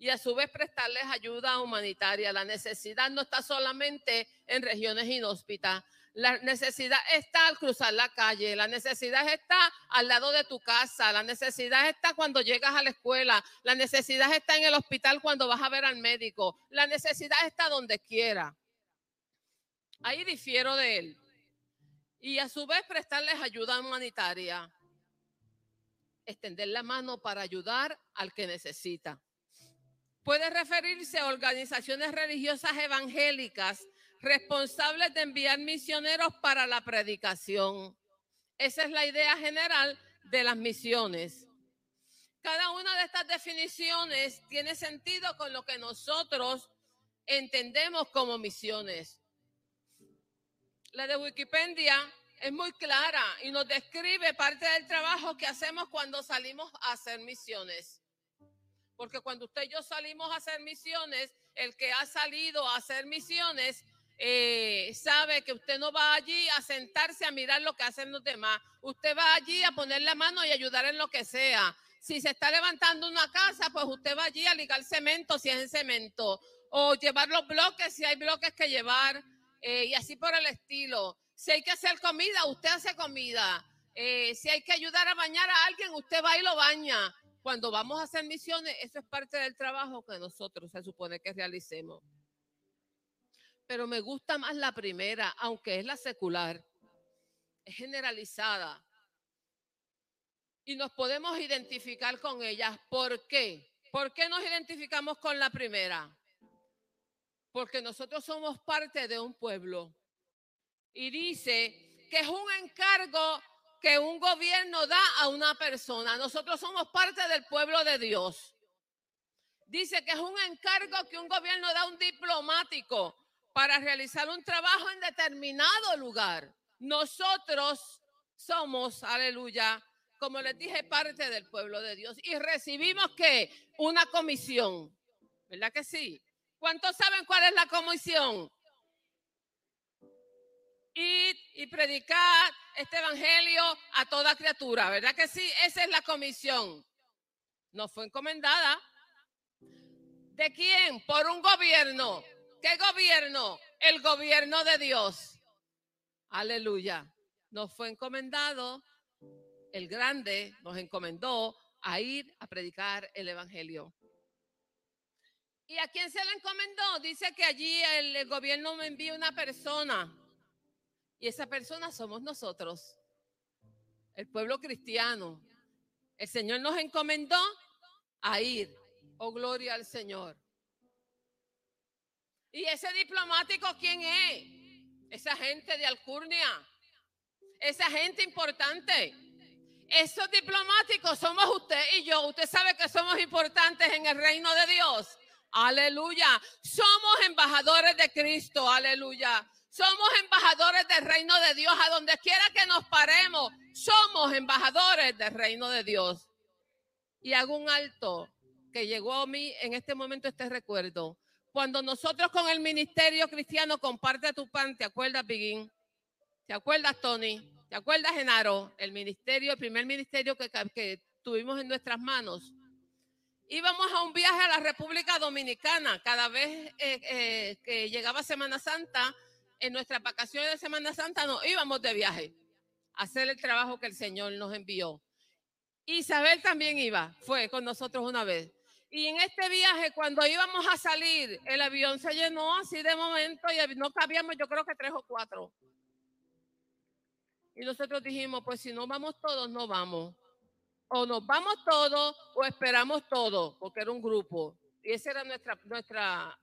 y 0.00 0.08
a 0.08 0.16
su 0.16 0.34
vez 0.34 0.50
prestarles 0.50 1.04
ayuda 1.04 1.60
humanitaria. 1.60 2.32
La 2.32 2.44
necesidad 2.44 3.10
no 3.10 3.20
está 3.20 3.42
solamente 3.42 4.26
en 4.46 4.62
regiones 4.62 5.06
inhóspitas, 5.06 5.84
la 6.14 6.38
necesidad 6.38 6.98
está 7.12 7.46
al 7.46 7.58
cruzar 7.58 7.92
la 7.92 8.08
calle, 8.08 8.56
la 8.56 8.66
necesidad 8.66 9.28
está 9.28 9.72
al 9.90 10.08
lado 10.08 10.32
de 10.32 10.42
tu 10.44 10.58
casa, 10.58 11.12
la 11.12 11.22
necesidad 11.22 11.86
está 11.88 12.14
cuando 12.14 12.40
llegas 12.40 12.74
a 12.74 12.82
la 12.82 12.90
escuela, 12.90 13.44
la 13.62 13.74
necesidad 13.74 14.32
está 14.32 14.56
en 14.56 14.64
el 14.64 14.74
hospital 14.74 15.20
cuando 15.20 15.46
vas 15.46 15.60
a 15.60 15.68
ver 15.68 15.84
al 15.84 15.98
médico, 15.98 16.58
la 16.70 16.86
necesidad 16.86 17.38
está 17.46 17.68
donde 17.68 17.98
quiera. 17.98 18.56
Ahí 20.02 20.24
difiero 20.24 20.76
de 20.76 20.98
él. 20.98 21.16
Y 22.20 22.38
a 22.38 22.48
su 22.48 22.66
vez 22.66 22.82
prestarles 22.88 23.34
ayuda 23.34 23.78
humanitaria. 23.80 24.70
Extender 26.24 26.68
la 26.68 26.82
mano 26.82 27.18
para 27.18 27.42
ayudar 27.42 27.98
al 28.14 28.32
que 28.32 28.46
necesita. 28.46 29.20
Puede 30.30 30.48
referirse 30.48 31.18
a 31.18 31.26
organizaciones 31.26 32.12
religiosas 32.12 32.78
evangélicas 32.78 33.84
responsables 34.20 35.12
de 35.12 35.22
enviar 35.22 35.58
misioneros 35.58 36.32
para 36.40 36.68
la 36.68 36.82
predicación. 36.82 37.98
Esa 38.56 38.84
es 38.84 38.92
la 38.92 39.04
idea 39.06 39.36
general 39.38 39.98
de 40.22 40.44
las 40.44 40.56
misiones. 40.56 41.48
Cada 42.42 42.70
una 42.70 42.96
de 42.98 43.06
estas 43.06 43.26
definiciones 43.26 44.40
tiene 44.48 44.76
sentido 44.76 45.36
con 45.36 45.52
lo 45.52 45.64
que 45.64 45.78
nosotros 45.78 46.70
entendemos 47.26 48.08
como 48.10 48.38
misiones. 48.38 49.18
La 50.92 51.08
de 51.08 51.16
Wikipedia 51.16 51.96
es 52.40 52.52
muy 52.52 52.70
clara 52.74 53.24
y 53.42 53.50
nos 53.50 53.66
describe 53.66 54.32
parte 54.34 54.64
del 54.64 54.86
trabajo 54.86 55.36
que 55.36 55.48
hacemos 55.48 55.88
cuando 55.88 56.22
salimos 56.22 56.72
a 56.82 56.92
hacer 56.92 57.18
misiones. 57.18 57.99
Porque 59.00 59.22
cuando 59.22 59.46
usted 59.46 59.62
y 59.62 59.68
yo 59.68 59.82
salimos 59.82 60.30
a 60.30 60.36
hacer 60.36 60.60
misiones, 60.60 61.32
el 61.54 61.74
que 61.74 61.90
ha 61.90 62.04
salido 62.04 62.68
a 62.68 62.76
hacer 62.76 63.06
misiones 63.06 63.82
eh, 64.18 64.92
sabe 64.94 65.40
que 65.40 65.54
usted 65.54 65.78
no 65.78 65.90
va 65.90 66.12
allí 66.12 66.46
a 66.50 66.60
sentarse 66.60 67.24
a 67.24 67.30
mirar 67.30 67.62
lo 67.62 67.72
que 67.72 67.82
hacen 67.82 68.12
los 68.12 68.22
demás. 68.22 68.60
Usted 68.82 69.16
va 69.16 69.36
allí 69.36 69.64
a 69.64 69.72
poner 69.72 70.02
la 70.02 70.14
mano 70.14 70.44
y 70.44 70.50
ayudar 70.50 70.84
en 70.84 70.98
lo 70.98 71.08
que 71.08 71.24
sea. 71.24 71.74
Si 71.98 72.20
se 72.20 72.28
está 72.28 72.50
levantando 72.50 73.08
una 73.08 73.32
casa, 73.32 73.70
pues 73.72 73.86
usted 73.86 74.14
va 74.18 74.24
allí 74.24 74.46
a 74.46 74.54
ligar 74.54 74.84
cemento 74.84 75.38
si 75.38 75.48
es 75.48 75.58
en 75.58 75.70
cemento. 75.70 76.38
O 76.68 76.92
llevar 76.92 77.30
los 77.30 77.46
bloques 77.46 77.94
si 77.94 78.04
hay 78.04 78.16
bloques 78.16 78.52
que 78.52 78.68
llevar. 78.68 79.24
Eh, 79.62 79.86
y 79.86 79.94
así 79.94 80.16
por 80.16 80.34
el 80.34 80.44
estilo. 80.44 81.16
Si 81.34 81.52
hay 81.52 81.62
que 81.62 81.70
hacer 81.70 81.98
comida, 82.00 82.44
usted 82.44 82.68
hace 82.68 82.94
comida. 82.96 83.64
Eh, 83.94 84.34
si 84.34 84.50
hay 84.50 84.60
que 84.60 84.74
ayudar 84.74 85.08
a 85.08 85.14
bañar 85.14 85.48
a 85.48 85.64
alguien, 85.64 85.94
usted 85.94 86.22
va 86.22 86.36
y 86.36 86.42
lo 86.42 86.54
baña. 86.54 87.14
Cuando 87.42 87.70
vamos 87.70 87.98
a 88.00 88.04
hacer 88.04 88.24
misiones, 88.24 88.76
eso 88.82 88.98
es 88.98 89.04
parte 89.06 89.36
del 89.38 89.56
trabajo 89.56 90.04
que 90.04 90.18
nosotros 90.18 90.70
se 90.70 90.82
supone 90.82 91.20
que 91.20 91.32
realicemos 91.32 92.02
pero 93.70 93.86
me 93.86 94.00
gusta 94.00 94.36
más 94.36 94.56
la 94.56 94.72
primera, 94.72 95.28
aunque 95.38 95.78
es 95.78 95.84
la 95.84 95.96
secular. 95.96 96.60
Es 97.64 97.76
generalizada. 97.76 98.84
Y 100.64 100.74
nos 100.74 100.90
podemos 100.90 101.38
identificar 101.38 102.18
con 102.18 102.42
ellas. 102.42 102.76
¿Por 102.88 103.28
qué? 103.28 103.78
¿Por 103.92 104.12
qué 104.12 104.28
nos 104.28 104.42
identificamos 104.42 105.18
con 105.18 105.38
la 105.38 105.50
primera? 105.50 106.10
Porque 107.52 107.80
nosotros 107.80 108.24
somos 108.24 108.58
parte 108.62 109.06
de 109.06 109.20
un 109.20 109.34
pueblo. 109.34 109.94
Y 110.92 111.10
dice 111.10 112.08
que 112.10 112.18
es 112.18 112.28
un 112.28 112.50
encargo 112.64 113.40
que 113.80 113.98
un 113.98 114.18
gobierno 114.18 114.86
da 114.86 115.00
a 115.20 115.28
una 115.28 115.54
persona. 115.54 116.16
Nosotros 116.16 116.60
somos 116.60 116.88
parte 116.88 117.26
del 117.28 117.44
pueblo 117.46 117.82
de 117.84 117.98
Dios. 117.98 118.54
Dice 119.66 120.04
que 120.04 120.12
es 120.12 120.18
un 120.18 120.38
encargo 120.48 121.08
que 121.08 121.18
un 121.18 121.28
gobierno 121.28 121.72
da 121.72 121.82
a 121.82 121.86
un 121.86 121.98
diplomático 121.98 123.16
para 123.52 123.78
realizar 123.78 124.28
un 124.28 124.44
trabajo 124.44 124.90
en 124.90 125.00
determinado 125.00 125.96
lugar. 125.96 126.52
Nosotros 126.78 128.00
somos, 128.36 129.02
aleluya, 129.02 129.82
como 130.18 130.40
les 130.42 130.58
dije, 130.58 130.84
parte 130.84 131.30
del 131.30 131.48
pueblo 131.48 131.80
de 131.80 131.96
Dios 131.96 132.16
y 132.22 132.34
recibimos 132.36 133.10
que 133.16 133.50
una 133.78 134.04
comisión, 134.06 134.94
¿verdad 135.48 135.72
que 135.72 135.84
sí? 135.84 136.22
¿Cuántos 136.58 136.94
saben 136.96 137.24
cuál 137.24 137.44
es 137.44 137.54
la 137.54 137.66
comisión? 137.66 138.50
Ir 140.94 141.36
y 141.54 141.66
predicar 141.68 142.52
este 142.76 142.98
evangelio 142.98 143.62
a 143.94 144.06
toda 144.06 144.34
criatura, 144.34 144.90
¿verdad 144.90 145.14
que 145.14 145.28
sí? 145.28 145.48
Esa 145.64 145.84
es 145.84 145.90
la 145.90 146.02
comisión. 146.02 146.84
Nos 147.72 147.92
fue 147.92 148.06
encomendada. 148.06 148.80
¿De 149.60 150.52
quién? 150.52 151.04
Por 151.06 151.26
un 151.26 151.40
gobierno. 151.40 152.24
¿Qué 152.60 152.76
gobierno? 152.76 153.58
El 153.78 154.02
gobierno 154.02 154.64
de 154.64 154.78
Dios. 154.78 155.38
Aleluya. 156.30 157.06
Nos 157.50 157.74
fue 157.74 157.88
encomendado, 157.88 158.82
el 159.72 159.88
grande 159.88 160.54
nos 160.62 160.76
encomendó 160.76 161.56
a 161.82 162.00
ir 162.00 162.34
a 162.38 162.46
predicar 162.46 163.10
el 163.14 163.28
evangelio. 163.28 163.92
¿Y 165.66 165.78
a 165.78 165.88
quién 165.88 166.10
se 166.10 166.24
le 166.24 166.32
encomendó? 166.32 166.98
Dice 167.00 167.32
que 167.34 167.44
allí 167.44 167.80
el, 167.98 168.28
gobierno 168.28 168.74
me 168.74 168.86
envía 168.86 169.14
una 169.14 169.32
persona. 169.32 170.12
Y 171.20 171.28
esa 171.28 171.46
persona 171.46 171.92
somos 171.92 172.22
nosotros, 172.22 172.96
el 174.14 174.26
pueblo 174.26 174.58
cristiano. 174.58 175.38
El 176.16 176.28
Señor 176.28 176.60
nos 176.60 176.78
encomendó 176.78 177.38
a 178.22 178.40
ir. 178.40 178.74
Oh, 179.18 179.30
gloria 179.30 179.74
al 179.74 179.84
Señor. 179.84 180.34
¿Y 182.52 182.64
ese 182.64 182.90
diplomático 182.94 183.68
quién 183.78 184.00
es? 184.00 185.20
Esa 185.20 185.36
gente 185.36 185.76
de 185.76 185.84
Alcurnia. 185.84 186.66
Esa 187.60 187.90
gente 187.90 188.22
importante. 188.22 189.14
Esos 189.88 190.30
diplomáticos 190.30 191.18
somos 191.18 191.44
usted 191.56 191.82
y 191.98 192.04
yo. 192.04 192.28
Usted 192.28 192.48
sabe 192.48 192.74
que 192.76 192.88
somos 192.88 193.18
importantes 193.20 193.92
en 193.92 194.06
el 194.06 194.16
reino 194.16 194.54
de 194.54 194.66
Dios. 194.72 195.18
Aleluya. 195.52 196.40
Somos 196.62 197.20
embajadores 197.26 197.96
de 197.98 198.10
Cristo. 198.10 198.70
Aleluya. 198.70 199.46
Somos 199.70 200.08
embajadores 200.22 200.88
del 200.88 201.04
reino 201.04 201.40
de 201.40 201.54
Dios. 201.54 201.72
A 201.80 201.90
donde 201.90 202.18
quiera 202.18 202.42
que 202.52 202.66
nos 202.66 202.84
paremos, 202.86 203.52
somos 203.72 204.32
embajadores 204.34 205.16
del 205.16 205.32
reino 205.32 205.68
de 205.68 205.84
Dios. 205.84 206.28
Y 207.22 207.32
hago 207.34 207.56
un 207.56 207.70
alto 207.70 208.28
que 208.72 208.86
llegó 208.86 209.14
a 209.14 209.26
mí 209.26 209.54
en 209.62 209.74
este 209.74 209.94
momento 209.94 210.28
este 210.28 210.48
recuerdo. 210.48 211.16
Cuando 211.52 211.82
nosotros 211.82 212.30
con 212.30 212.48
el 212.48 212.60
ministerio 212.60 213.28
cristiano 213.28 213.78
comparte 213.78 214.32
tu 214.32 214.48
pan, 214.48 214.76
¿te 214.76 214.84
acuerdas, 214.84 215.24
Biguín? 215.24 215.70
¿Te 216.46 216.52
acuerdas, 216.52 217.00
Tony? 217.00 217.40
¿Te 217.68 217.76
acuerdas, 217.76 218.12
Genaro? 218.12 218.74
El 218.76 218.92
ministerio, 218.92 219.52
el 219.52 219.58
primer 219.58 219.86
ministerio 219.86 220.36
que, 220.36 220.50
que 220.74 221.00
tuvimos 221.22 221.60
en 221.60 221.68
nuestras 221.68 221.98
manos 221.98 222.52
íbamos 223.50 223.92
a 223.92 224.02
un 224.02 224.12
viaje 224.12 224.42
a 224.42 224.48
la 224.48 224.60
República 224.60 225.18
Dominicana. 225.18 226.00
Cada 226.04 226.28
vez 226.28 226.72
eh, 226.78 227.00
eh, 227.02 227.56
que 227.64 227.90
llegaba 227.90 228.22
Semana 228.22 228.60
Santa, 228.60 229.14
en 229.60 229.72
nuestras 229.72 230.02
vacaciones 230.02 230.50
de 230.50 230.58
Semana 230.58 230.92
Santa 230.92 231.26
nos 231.26 231.44
íbamos 231.46 231.80
de 231.80 231.94
viaje 231.94 232.34
a 232.94 233.04
hacer 233.04 233.28
el 233.28 233.40
trabajo 233.40 233.78
que 233.78 233.86
el 233.86 233.94
Señor 233.94 234.32
nos 234.32 234.54
envió. 234.54 235.00
Isabel 235.86 236.42
también 236.42 236.78
iba, 236.78 237.14
fue 237.20 237.48
con 237.48 237.64
nosotros 237.64 238.06
una 238.06 238.24
vez. 238.24 238.52
Y 238.90 239.06
en 239.06 239.20
este 239.20 239.48
viaje, 239.48 239.92
cuando 239.92 240.26
íbamos 240.26 240.66
a 240.66 240.76
salir, 240.76 241.38
el 241.44 241.60
avión 241.60 241.98
se 241.98 242.12
llenó 242.12 242.56
así 242.56 242.82
de 242.82 242.96
momento 242.96 243.46
y 243.52 243.74
no 243.76 243.92
cabíamos, 243.92 244.34
yo 244.36 244.48
creo 244.48 244.64
que 244.64 244.74
tres 244.74 244.90
o 244.92 245.02
cuatro. 245.06 245.52
Y 247.54 247.64
nosotros 247.64 248.02
dijimos, 248.02 248.42
pues 248.44 248.60
si 248.60 248.72
no 248.72 248.86
vamos 248.86 249.14
todos, 249.20 249.48
no 249.48 249.68
vamos 249.68 250.14
o 250.92 251.06
nos 251.06 251.24
vamos 251.24 251.54
todos 251.64 252.16
o 252.34 252.44
esperamos 252.44 253.06
todos, 253.08 253.54
porque 253.58 253.80
era 253.80 253.92
un 253.92 254.02
grupo. 254.02 254.58
Y 254.82 254.92
ese 254.92 255.10
era 255.10 255.22
nuestra, 255.22 255.58
nuestra, 255.64 256.36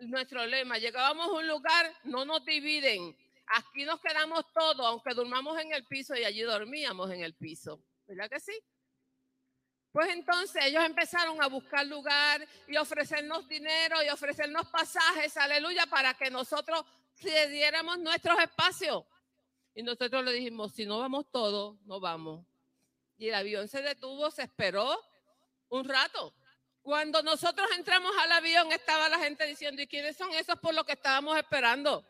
nuestro 0.00 0.44
lema. 0.46 0.78
Llegábamos 0.78 1.28
a 1.28 1.32
un 1.32 1.46
lugar, 1.46 1.92
no 2.04 2.24
nos 2.24 2.44
dividen. 2.44 3.16
Aquí 3.46 3.84
nos 3.84 4.00
quedamos 4.00 4.44
todos, 4.52 4.86
aunque 4.86 5.14
durmamos 5.14 5.58
en 5.60 5.72
el 5.72 5.84
piso 5.84 6.14
y 6.14 6.24
allí 6.24 6.42
dormíamos 6.42 7.10
en 7.10 7.22
el 7.22 7.34
piso. 7.34 7.82
¿Verdad 8.06 8.30
que 8.30 8.40
sí? 8.40 8.52
Pues 9.92 10.08
entonces 10.10 10.64
ellos 10.64 10.82
empezaron 10.84 11.42
a 11.42 11.48
buscar 11.48 11.86
lugar 11.86 12.46
y 12.66 12.76
ofrecernos 12.76 13.46
dinero 13.46 14.02
y 14.02 14.08
ofrecernos 14.08 14.66
pasajes, 14.68 15.36
aleluya, 15.36 15.86
para 15.86 16.14
que 16.14 16.30
nosotros 16.30 16.84
cediéramos 17.14 17.98
nuestros 17.98 18.38
espacios. 18.40 19.04
Y 19.74 19.82
nosotros 19.82 20.24
le 20.24 20.32
dijimos, 20.32 20.72
si 20.72 20.86
no 20.86 20.98
vamos 20.98 21.30
todos, 21.30 21.78
no 21.84 22.00
vamos 22.00 22.46
y 23.22 23.28
el 23.28 23.34
avión 23.36 23.68
se 23.68 23.82
detuvo, 23.82 24.32
se 24.32 24.42
esperó 24.42 24.98
un 25.68 25.84
rato. 25.84 26.34
Cuando 26.82 27.22
nosotros 27.22 27.68
entramos 27.76 28.12
al 28.18 28.32
avión 28.32 28.72
estaba 28.72 29.08
la 29.08 29.18
gente 29.20 29.46
diciendo, 29.46 29.80
¿y 29.80 29.86
quiénes 29.86 30.16
son 30.16 30.34
esos 30.34 30.58
por 30.58 30.74
lo 30.74 30.84
que 30.84 30.92
estábamos 30.92 31.38
esperando? 31.38 32.04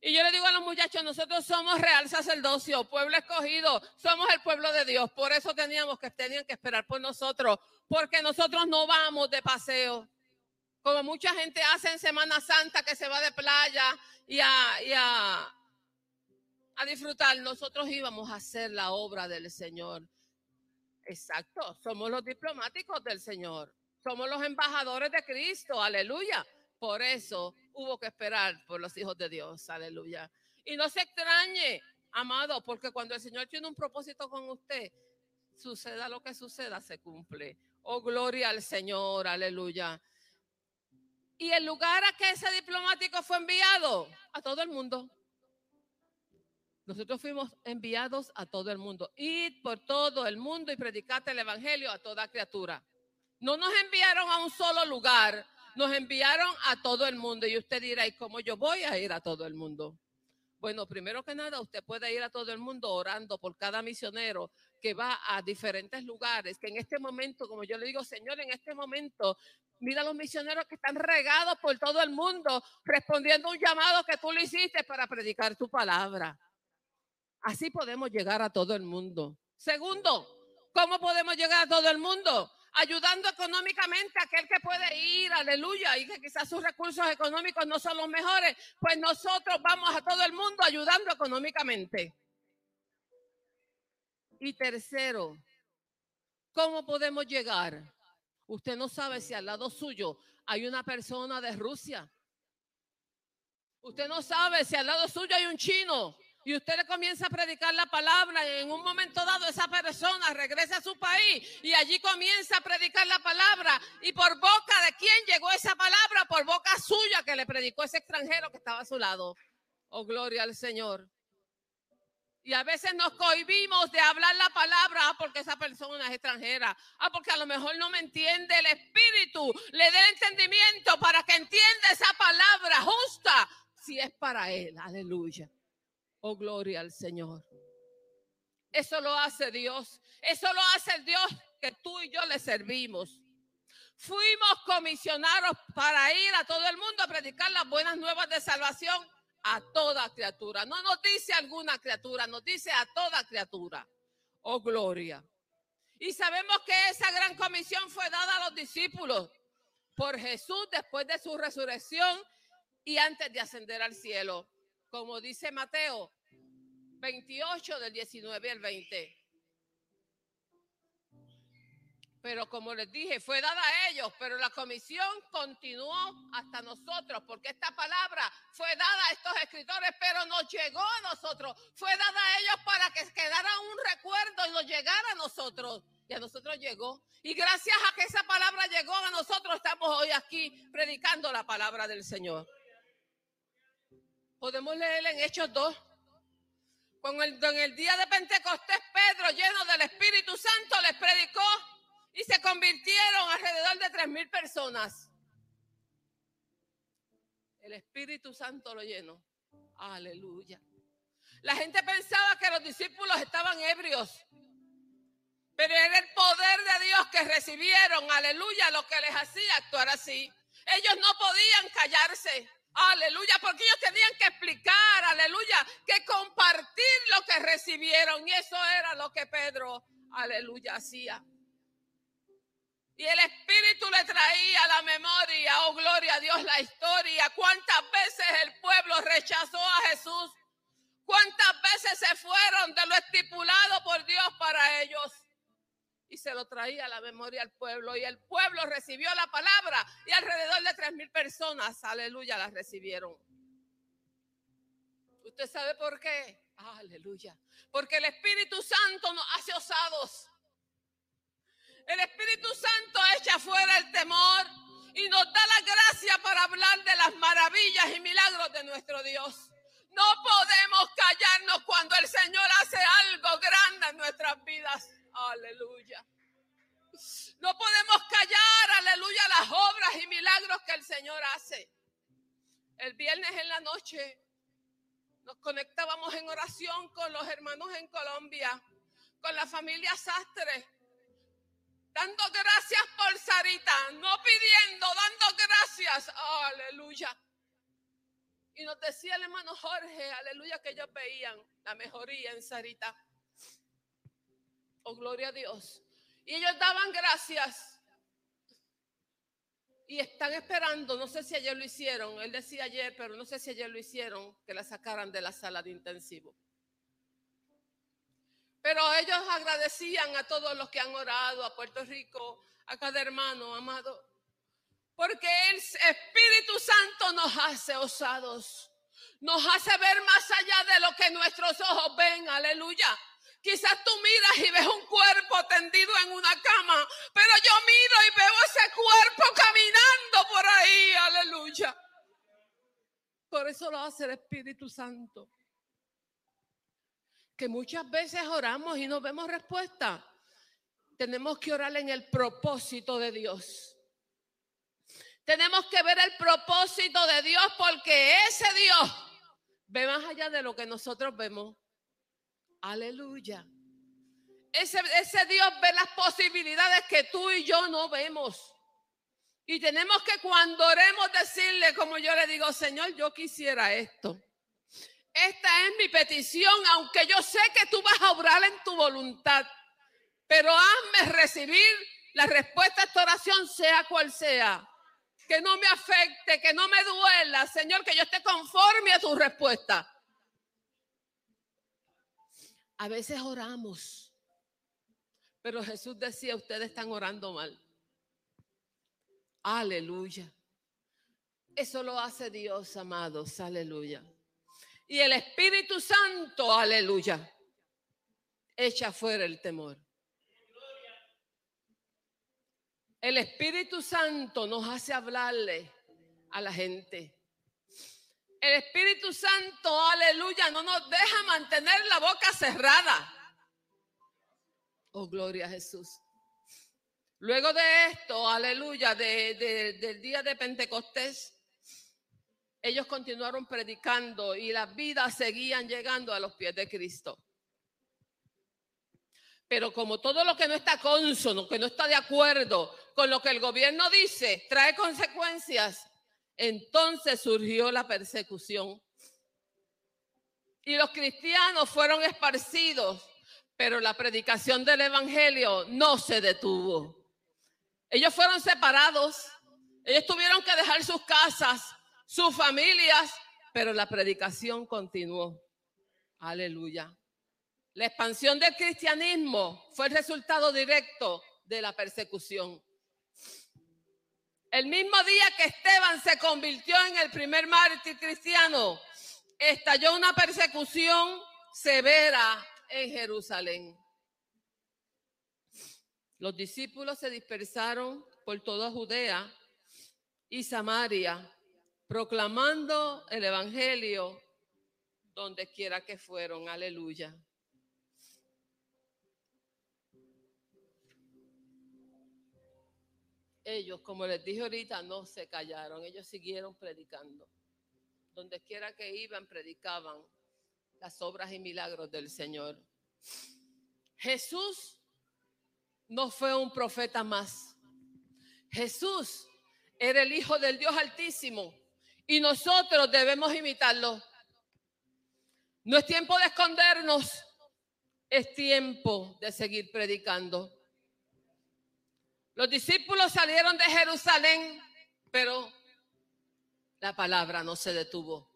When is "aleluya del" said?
428.28-430.00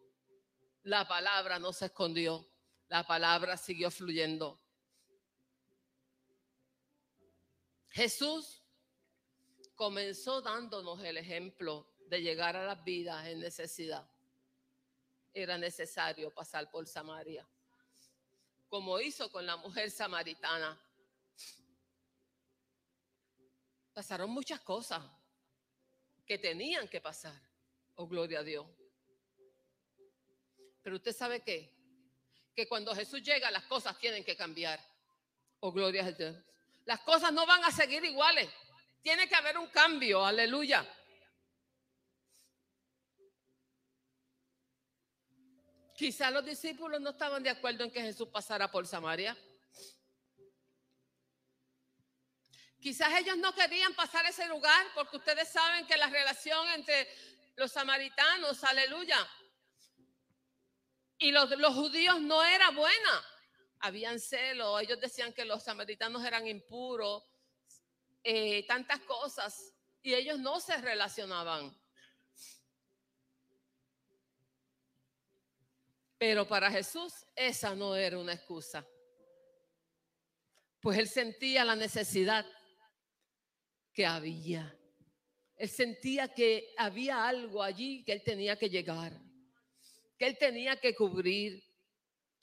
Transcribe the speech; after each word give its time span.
La 0.81 1.07
palabra 1.07 1.59
no 1.59 1.71
se 1.71 1.85
escondió. 1.85 2.43
La 2.87 3.05
palabra 3.05 3.57
siguió 3.57 3.91
fluyendo. 3.91 4.59
Jesús 7.89 8.63
comenzó 9.75 10.41
dándonos 10.41 11.03
el 11.03 11.17
ejemplo 11.17 11.87
de 12.07 12.23
llegar 12.23 12.57
a 12.57 12.65
las 12.65 12.83
vidas 12.83 13.27
en 13.27 13.39
necesidad. 13.39 14.09
Era 15.31 15.59
necesario 15.59 16.31
pasar 16.31 16.71
por 16.71 16.87
Samaria, 16.87 17.47
como 18.67 18.99
hizo 18.99 19.31
con 19.31 19.45
la 19.45 19.57
mujer 19.57 19.91
samaritana. 19.91 20.81
Pasaron 23.93 24.29
muchas 24.29 24.61
cosas 24.61 25.03
que 26.25 26.37
tenían 26.37 26.87
que 26.87 27.01
pasar. 27.01 27.39
Oh, 27.95 28.07
gloria 28.07 28.39
a 28.39 28.43
Dios. 28.43 28.65
Pero 30.81 30.95
usted 30.95 31.13
sabe 31.13 31.41
qué? 31.41 31.71
Que 32.55 32.67
cuando 32.67 32.95
Jesús 32.95 33.21
llega 33.21 33.51
las 33.51 33.63
cosas 33.63 33.97
tienen 33.99 34.23
que 34.23 34.35
cambiar. 34.35 34.79
Oh, 35.59 35.71
gloria 35.71 36.05
a 36.05 36.11
Dios. 36.11 36.35
Las 36.85 37.01
cosas 37.01 37.31
no 37.31 37.45
van 37.45 37.63
a 37.63 37.71
seguir 37.71 38.03
iguales. 38.03 38.49
Tiene 39.01 39.27
que 39.27 39.35
haber 39.35 39.57
un 39.57 39.67
cambio. 39.67 40.25
Aleluya. 40.25 40.87
Quizás 45.95 46.33
los 46.33 46.43
discípulos 46.43 46.99
no 46.99 47.11
estaban 47.11 47.43
de 47.43 47.51
acuerdo 47.51 47.83
en 47.83 47.91
que 47.91 48.01
Jesús 48.01 48.27
pasara 48.29 48.71
por 48.71 48.87
Samaria. 48.87 49.37
Quizás 52.81 53.13
ellos 53.19 53.37
no 53.37 53.53
querían 53.53 53.93
pasar 53.93 54.25
ese 54.25 54.47
lugar 54.47 54.87
porque 54.95 55.17
ustedes 55.17 55.47
saben 55.49 55.85
que 55.85 55.97
la 55.97 56.09
relación 56.09 56.67
entre 56.69 57.07
los 57.55 57.71
samaritanos, 57.71 58.63
aleluya, 58.63 59.17
y 61.19 61.31
los, 61.31 61.53
judíos 61.75 62.19
no 62.19 62.43
era 62.43 62.71
buena. 62.71 63.23
Habían 63.81 64.19
celos, 64.19 64.81
ellos 64.81 64.99
decían 64.99 65.31
que 65.31 65.45
los 65.45 65.63
samaritanos 65.63 66.25
eran 66.25 66.47
impuros, 66.47 67.23
eh, 68.23 68.65
tantas 68.65 68.99
cosas, 69.01 69.73
y 70.01 70.15
ellos 70.15 70.39
no 70.39 70.59
se 70.59 70.75
relacionaban. 70.77 71.79
Pero 76.17 76.47
para 76.47 76.71
Jesús 76.71 77.13
esa 77.35 77.75
no 77.75 77.95
era 77.95 78.17
una 78.17 78.33
excusa. 78.33 78.83
Pues 80.79 80.97
él 80.97 81.07
sentía 81.07 81.63
la 81.63 81.75
necesidad 81.75 82.43
que 83.93 84.05
había. 84.05 84.77
Él 85.55 85.69
sentía 85.69 86.33
que 86.33 86.73
había 86.77 87.27
algo 87.27 87.61
allí 87.61 88.03
que 88.03 88.13
él 88.13 88.23
tenía 88.23 88.57
que 88.57 88.69
llegar 88.69 89.19
que 90.21 90.27
él 90.27 90.37
tenía 90.37 90.79
que 90.79 90.93
cubrir. 90.93 91.63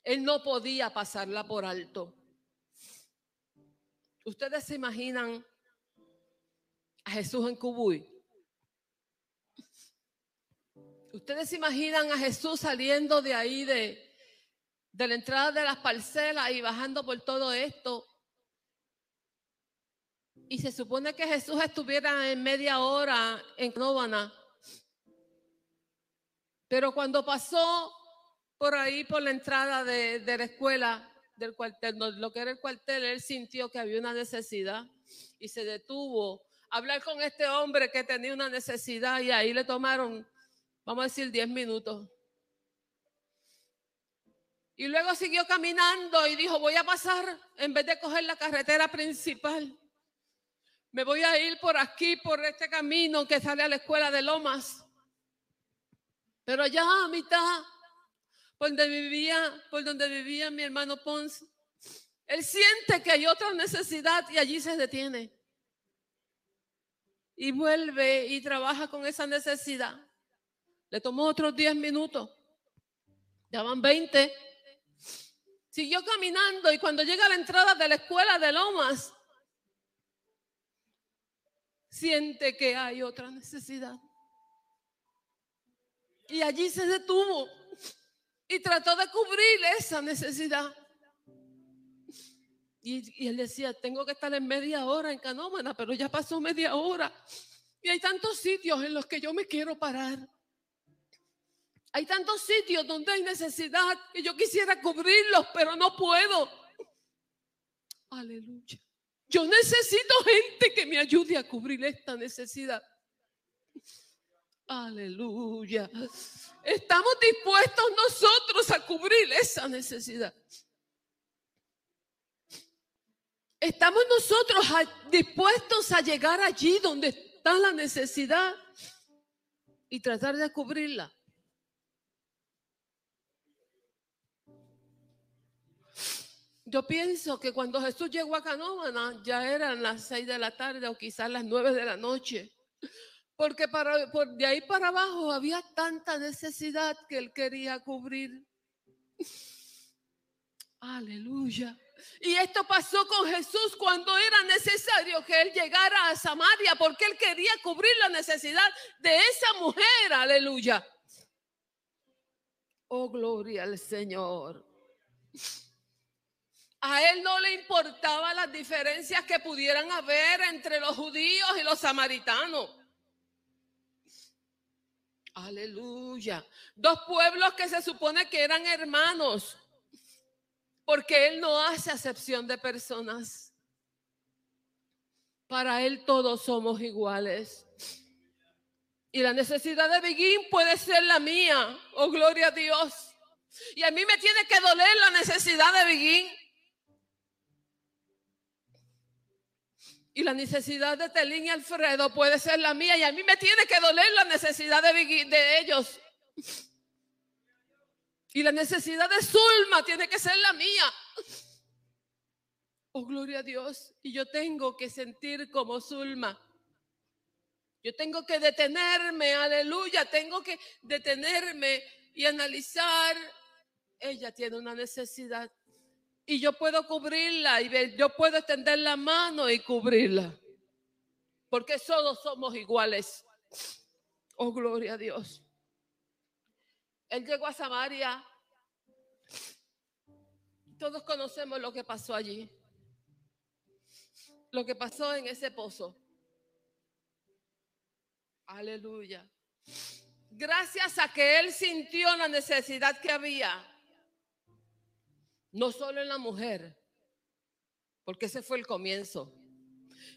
Él 0.03 0.21
no 0.21 0.43
podía 0.43 0.93
pasarla 0.93 1.47
por 1.47 1.63
alto. 1.63 2.13
Ustedes 4.25 4.65
se 4.65 4.75
imaginan 4.75 5.45
a 7.05 7.11
Jesús 7.11 7.47
en 7.47 7.55
Cubuy. 7.55 8.05
Ustedes 11.13 11.47
se 11.47 11.55
imaginan 11.55 12.11
a 12.11 12.17
Jesús 12.17 12.59
saliendo 12.59 13.21
de 13.21 13.33
ahí, 13.33 13.63
de, 13.63 14.13
de 14.91 15.07
la 15.07 15.15
entrada 15.15 15.53
de 15.53 15.63
las 15.63 15.77
parcelas 15.77 16.51
y 16.51 16.59
bajando 16.59 17.05
por 17.05 17.21
todo 17.21 17.53
esto. 17.53 18.05
Y 20.49 20.57
se 20.59 20.73
supone 20.73 21.13
que 21.13 21.27
Jesús 21.27 21.63
estuviera 21.63 22.29
en 22.29 22.43
media 22.43 22.79
hora 22.79 23.41
en 23.55 23.71
Nóvana 23.77 24.33
pero 26.69 26.93
cuando 26.93 27.25
pasó 27.25 27.91
por 28.57 28.75
ahí, 28.75 29.03
por 29.03 29.23
la 29.23 29.31
entrada 29.31 29.83
de, 29.83 30.21
la 30.37 30.43
escuela, 30.43 31.11
del 31.35 31.55
cuartel, 31.55 31.97
lo 31.97 32.31
que 32.31 32.39
era 32.39 32.51
el 32.51 32.59
cuartel, 32.59 33.03
él 33.05 33.21
sintió 33.21 33.69
que 33.69 33.79
había 33.79 33.99
una 33.99 34.13
necesidad 34.13 34.85
y 35.39 35.47
se 35.47 35.65
detuvo. 35.65 36.45
A 36.69 36.77
hablar 36.77 37.03
con 37.03 37.19
este 37.21 37.47
hombre 37.47 37.89
que 37.89 38.03
tenía 38.03 38.35
una 38.35 38.49
necesidad 38.49 39.19
y 39.19 39.31
ahí 39.31 39.51
le 39.51 39.63
tomaron, 39.63 40.27
vamos 40.85 41.01
a 41.01 41.07
decir, 41.07 41.31
10 41.31 41.47
minutos. 41.47 42.07
Y 44.75 44.87
luego 44.87 45.15
siguió 45.15 45.45
caminando 45.47 46.27
y 46.27 46.35
dijo, 46.35 46.59
voy 46.59 46.75
a 46.75 46.83
pasar, 46.83 47.25
en 47.57 47.73
vez 47.73 47.87
de 47.87 47.99
coger 47.99 48.25
la 48.25 48.35
carretera 48.35 48.87
principal, 48.89 49.75
me 50.91 51.03
voy 51.03 51.21
a 51.21 51.39
ir 51.39 51.59
por 51.59 51.77
aquí, 51.77 52.15
por 52.17 52.43
este 52.43 52.67
camino 52.67 53.27
que 53.27 53.39
sale 53.39 53.63
a 53.63 53.67
la 53.67 53.75
escuela 53.75 54.09
de 54.09 54.21
Lomas. 54.21 54.83
Pero 56.45 56.63
allá 56.63 56.83
a 57.05 57.07
mitad, 57.09 57.61
por 58.57 58.69
donde 58.69 58.87
vivía, 58.87 59.67
por 59.69 59.83
donde 59.83 60.07
vivía 60.07 60.49
mi 60.49 60.63
hermano 60.63 60.97
Ponce, 60.97 61.45
él 62.25 62.43
siente 62.43 63.03
que 63.03 63.11
hay 63.11 63.27
otra 63.27 63.53
necesidad 63.53 64.27
y 64.29 64.37
allí 64.37 64.59
se 64.59 64.75
detiene. 64.75 65.31
Y 67.35 67.51
vuelve 67.51 68.25
y 68.25 68.41
trabaja 68.41 68.87
con 68.87 69.05
esa 69.05 69.25
necesidad. 69.25 69.95
Le 70.89 70.99
tomó 70.99 71.25
otros 71.25 71.55
10 71.55 71.75
minutos. 71.75 72.29
Ya 73.51 73.63
van 73.63 73.81
20. 73.81 74.33
Siguió 75.69 76.03
caminando 76.03 76.71
y 76.73 76.79
cuando 76.79 77.03
llega 77.03 77.25
a 77.25 77.29
la 77.29 77.35
entrada 77.35 77.75
de 77.75 77.87
la 77.87 77.95
escuela 77.95 78.37
de 78.39 78.51
Lomas, 78.51 79.13
siente 81.89 82.55
que 82.55 82.75
hay 82.75 83.01
otra 83.01 83.29
necesidad. 83.31 83.95
Y 86.27 86.41
allí 86.41 86.69
se 86.69 86.85
detuvo 86.85 87.49
y 88.47 88.59
trató 88.59 88.95
de 88.95 89.07
cubrir 89.09 89.59
esa 89.77 90.01
necesidad. 90.01 90.73
Y, 92.81 93.27
él 93.27 93.35
decía, 93.35 93.73
tengo 93.73 94.05
que 94.05 94.13
estar 94.13 94.33
en 94.33 94.47
media 94.47 94.85
hora 94.85 95.11
en 95.11 95.19
Canómana, 95.19 95.73
pero 95.73 95.93
ya 95.93 96.09
pasó 96.09 96.39
media 96.39 96.75
hora. 96.75 97.13
Y 97.81 97.89
hay 97.89 97.99
tantos 97.99 98.37
sitios 98.37 98.83
en 98.83 98.93
los 98.93 99.05
que 99.05 99.19
yo 99.19 99.33
me 99.33 99.45
quiero 99.45 99.77
parar. 99.77 100.19
Hay 101.91 102.05
tantos 102.05 102.41
sitios 102.41 102.85
donde 102.85 103.11
hay 103.11 103.23
necesidad 103.23 103.97
y 104.13 104.21
yo 104.21 104.35
quisiera 104.35 104.79
cubrirlos, 104.79 105.47
pero 105.53 105.75
no 105.75 105.95
puedo. 105.95 106.49
Aleluya. 108.11 108.79
Yo 109.29 109.45
necesito 109.45 110.13
gente 110.23 110.73
que 110.73 110.85
me 110.87 110.97
ayude 110.97 111.37
a 111.37 111.47
cubrir 111.47 111.83
esta 111.85 112.17
necesidad. 112.17 112.83
Aleluya. 114.65 115.89
Estamos 116.63 117.17
dispuestos 117.21 117.85
nosotros 117.95 118.71
a 118.71 118.85
cubrir 118.85 119.31
esa 119.33 119.67
necesidad. 119.67 120.33
Estamos 123.59 124.03
nosotros 124.09 124.65
dispuestos 125.11 125.91
a 125.91 126.01
llegar 126.01 126.41
allí 126.41 126.79
donde 126.79 127.09
está 127.09 127.53
la 127.53 127.71
necesidad 127.71 128.55
y 129.89 129.99
tratar 129.99 130.37
de 130.37 130.51
cubrirla. 130.51 131.11
Yo 136.69 136.85
pienso 136.85 137.39
que 137.39 137.51
cuando 137.51 137.81
Jesús 137.81 138.11
llegó 138.11 138.35
a 138.35 138.43
Canóvana 138.43 139.19
ya 139.23 139.51
eran 139.51 139.81
las 139.81 140.07
seis 140.07 140.27
de 140.27 140.37
la 140.37 140.55
tarde 140.55 140.87
o 140.87 140.95
quizás 140.95 141.29
las 141.29 141.43
nueve 141.43 141.73
de 141.73 141.83
la 141.83 141.97
noche. 141.97 142.51
Porque 143.35 143.65
de 144.37 144.45
ahí 144.45 144.61
para 144.61 144.89
abajo 144.89 145.31
había 145.31 145.63
tanta 145.73 146.19
necesidad 146.19 146.95
que 147.07 147.17
él 147.17 147.31
quería 147.33 147.79
cubrir. 147.79 148.45
Aleluya. 150.81 151.75
Y 152.21 152.35
esto 152.35 152.63
pasó 152.65 153.05
con 153.07 153.27
Jesús 153.27 153.75
cuando 153.77 154.15
era 154.17 154.43
necesario 154.43 155.25
que 155.25 155.41
él 155.41 155.51
llegara 155.53 156.09
a 156.09 156.15
Samaria 156.15 156.75
porque 156.77 157.05
él 157.05 157.17
quería 157.17 157.51
cubrir 157.63 157.91
la 157.99 158.09
necesidad 158.09 158.69
de 158.99 159.17
esa 159.17 159.53
mujer. 159.59 160.13
Aleluya. 160.13 160.85
Oh, 162.89 163.09
gloria 163.09 163.63
al 163.63 163.77
Señor. 163.77 164.65
A 166.81 167.11
él 167.11 167.23
no 167.23 167.39
le 167.39 167.53
importaba 167.53 168.33
las 168.33 168.51
diferencias 168.51 169.23
que 169.25 169.39
pudieran 169.39 169.91
haber 169.91 170.41
entre 170.41 170.79
los 170.79 170.95
judíos 170.95 171.49
y 171.59 171.63
los 171.63 171.79
samaritanos. 171.79 172.79
Aleluya. 175.33 176.45
Dos 176.75 176.99
pueblos 177.07 177.53
que 177.53 177.69
se 177.69 177.81
supone 177.81 178.29
que 178.29 178.41
eran 178.41 178.65
hermanos, 178.65 179.57
porque 180.85 181.27
Él 181.27 181.39
no 181.39 181.61
hace 181.65 181.91
acepción 181.91 182.47
de 182.47 182.57
personas. 182.57 183.53
Para 185.47 185.81
Él 185.83 186.03
todos 186.05 186.43
somos 186.43 186.81
iguales. 186.81 187.65
Y 189.11 189.21
la 189.21 189.33
necesidad 189.33 189.89
de 189.89 190.01
Begin 190.01 190.49
puede 190.51 190.77
ser 190.77 191.03
la 191.03 191.19
mía. 191.19 191.79
Oh, 191.95 192.09
gloria 192.09 192.47
a 192.47 192.51
Dios. 192.51 192.93
Y 193.75 193.83
a 193.83 193.91
mí 193.91 194.05
me 194.05 194.17
tiene 194.17 194.45
que 194.47 194.59
doler 194.59 194.95
la 194.97 195.11
necesidad 195.11 195.73
de 195.73 195.85
Begin. 195.85 196.38
Y 200.19 200.23
la 200.23 200.33
necesidad 200.33 200.97
de 200.97 201.07
Telín 201.07 201.45
y 201.45 201.49
Alfredo 201.49 202.13
puede 202.13 202.39
ser 202.39 202.59
la 202.59 202.73
mía. 202.73 202.97
Y 202.97 203.03
a 203.03 203.11
mí 203.13 203.23
me 203.23 203.37
tiene 203.37 203.65
que 203.65 203.79
doler 203.79 204.11
la 204.15 204.25
necesidad 204.25 204.83
de, 204.83 204.91
de 204.93 205.59
ellos. 205.59 205.97
Y 208.33 208.43
la 208.43 208.51
necesidad 208.51 209.09
de 209.09 209.23
Zulma 209.23 209.81
tiene 209.85 210.09
que 210.09 210.19
ser 210.19 210.35
la 210.39 210.51
mía. 210.51 210.93
Oh, 212.91 213.05
gloria 213.05 213.39
a 213.39 213.43
Dios. 213.43 213.95
Y 214.01 214.11
yo 214.11 214.25
tengo 214.25 214.75
que 214.75 214.89
sentir 214.89 215.49
como 215.51 215.79
Zulma. 215.79 216.37
Yo 217.81 217.95
tengo 217.95 218.25
que 218.25 218.39
detenerme, 218.39 219.35
aleluya. 219.35 220.03
Tengo 220.03 220.43
que 220.43 220.59
detenerme 220.81 221.81
y 222.13 222.25
analizar. 222.25 223.15
Ella 223.97 224.33
tiene 224.33 224.57
una 224.57 224.75
necesidad 224.75 225.49
y 226.29 226.39
yo 226.39 226.53
puedo 226.53 226.85
cubrirla 226.85 227.59
y 227.59 227.95
yo 227.95 228.15
puedo 228.15 228.37
extender 228.37 228.77
la 228.77 228.95
mano 228.95 229.49
y 229.49 229.59
cubrirla. 229.61 230.31
Porque 231.49 231.79
todos 231.79 232.21
somos 232.21 232.55
iguales. 232.55 233.25
Oh, 234.35 234.53
gloria 234.53 234.93
a 234.93 234.97
Dios. 234.97 235.43
Él 237.09 237.25
llegó 237.25 237.47
a 237.47 237.51
Samaria. 237.53 238.23
Todos 240.77 241.01
conocemos 241.01 241.59
lo 241.59 241.73
que 241.73 241.83
pasó 241.83 242.13
allí. 242.13 242.47
Lo 244.51 244.63
que 244.63 244.75
pasó 244.75 245.15
en 245.15 245.25
ese 245.25 245.49
pozo. 245.49 245.97
Aleluya. 248.45 249.27
Gracias 250.29 250.99
a 250.99 251.11
que 251.11 251.39
él 251.39 251.51
sintió 251.51 252.15
la 252.17 252.27
necesidad 252.27 253.01
que 253.01 253.11
había 253.11 253.65
no 255.51 255.71
solo 255.71 256.01
en 256.01 256.07
la 256.07 256.17
mujer, 256.17 256.77
porque 258.03 258.27
ese 258.27 258.41
fue 258.41 258.57
el 258.57 258.67
comienzo, 258.67 259.35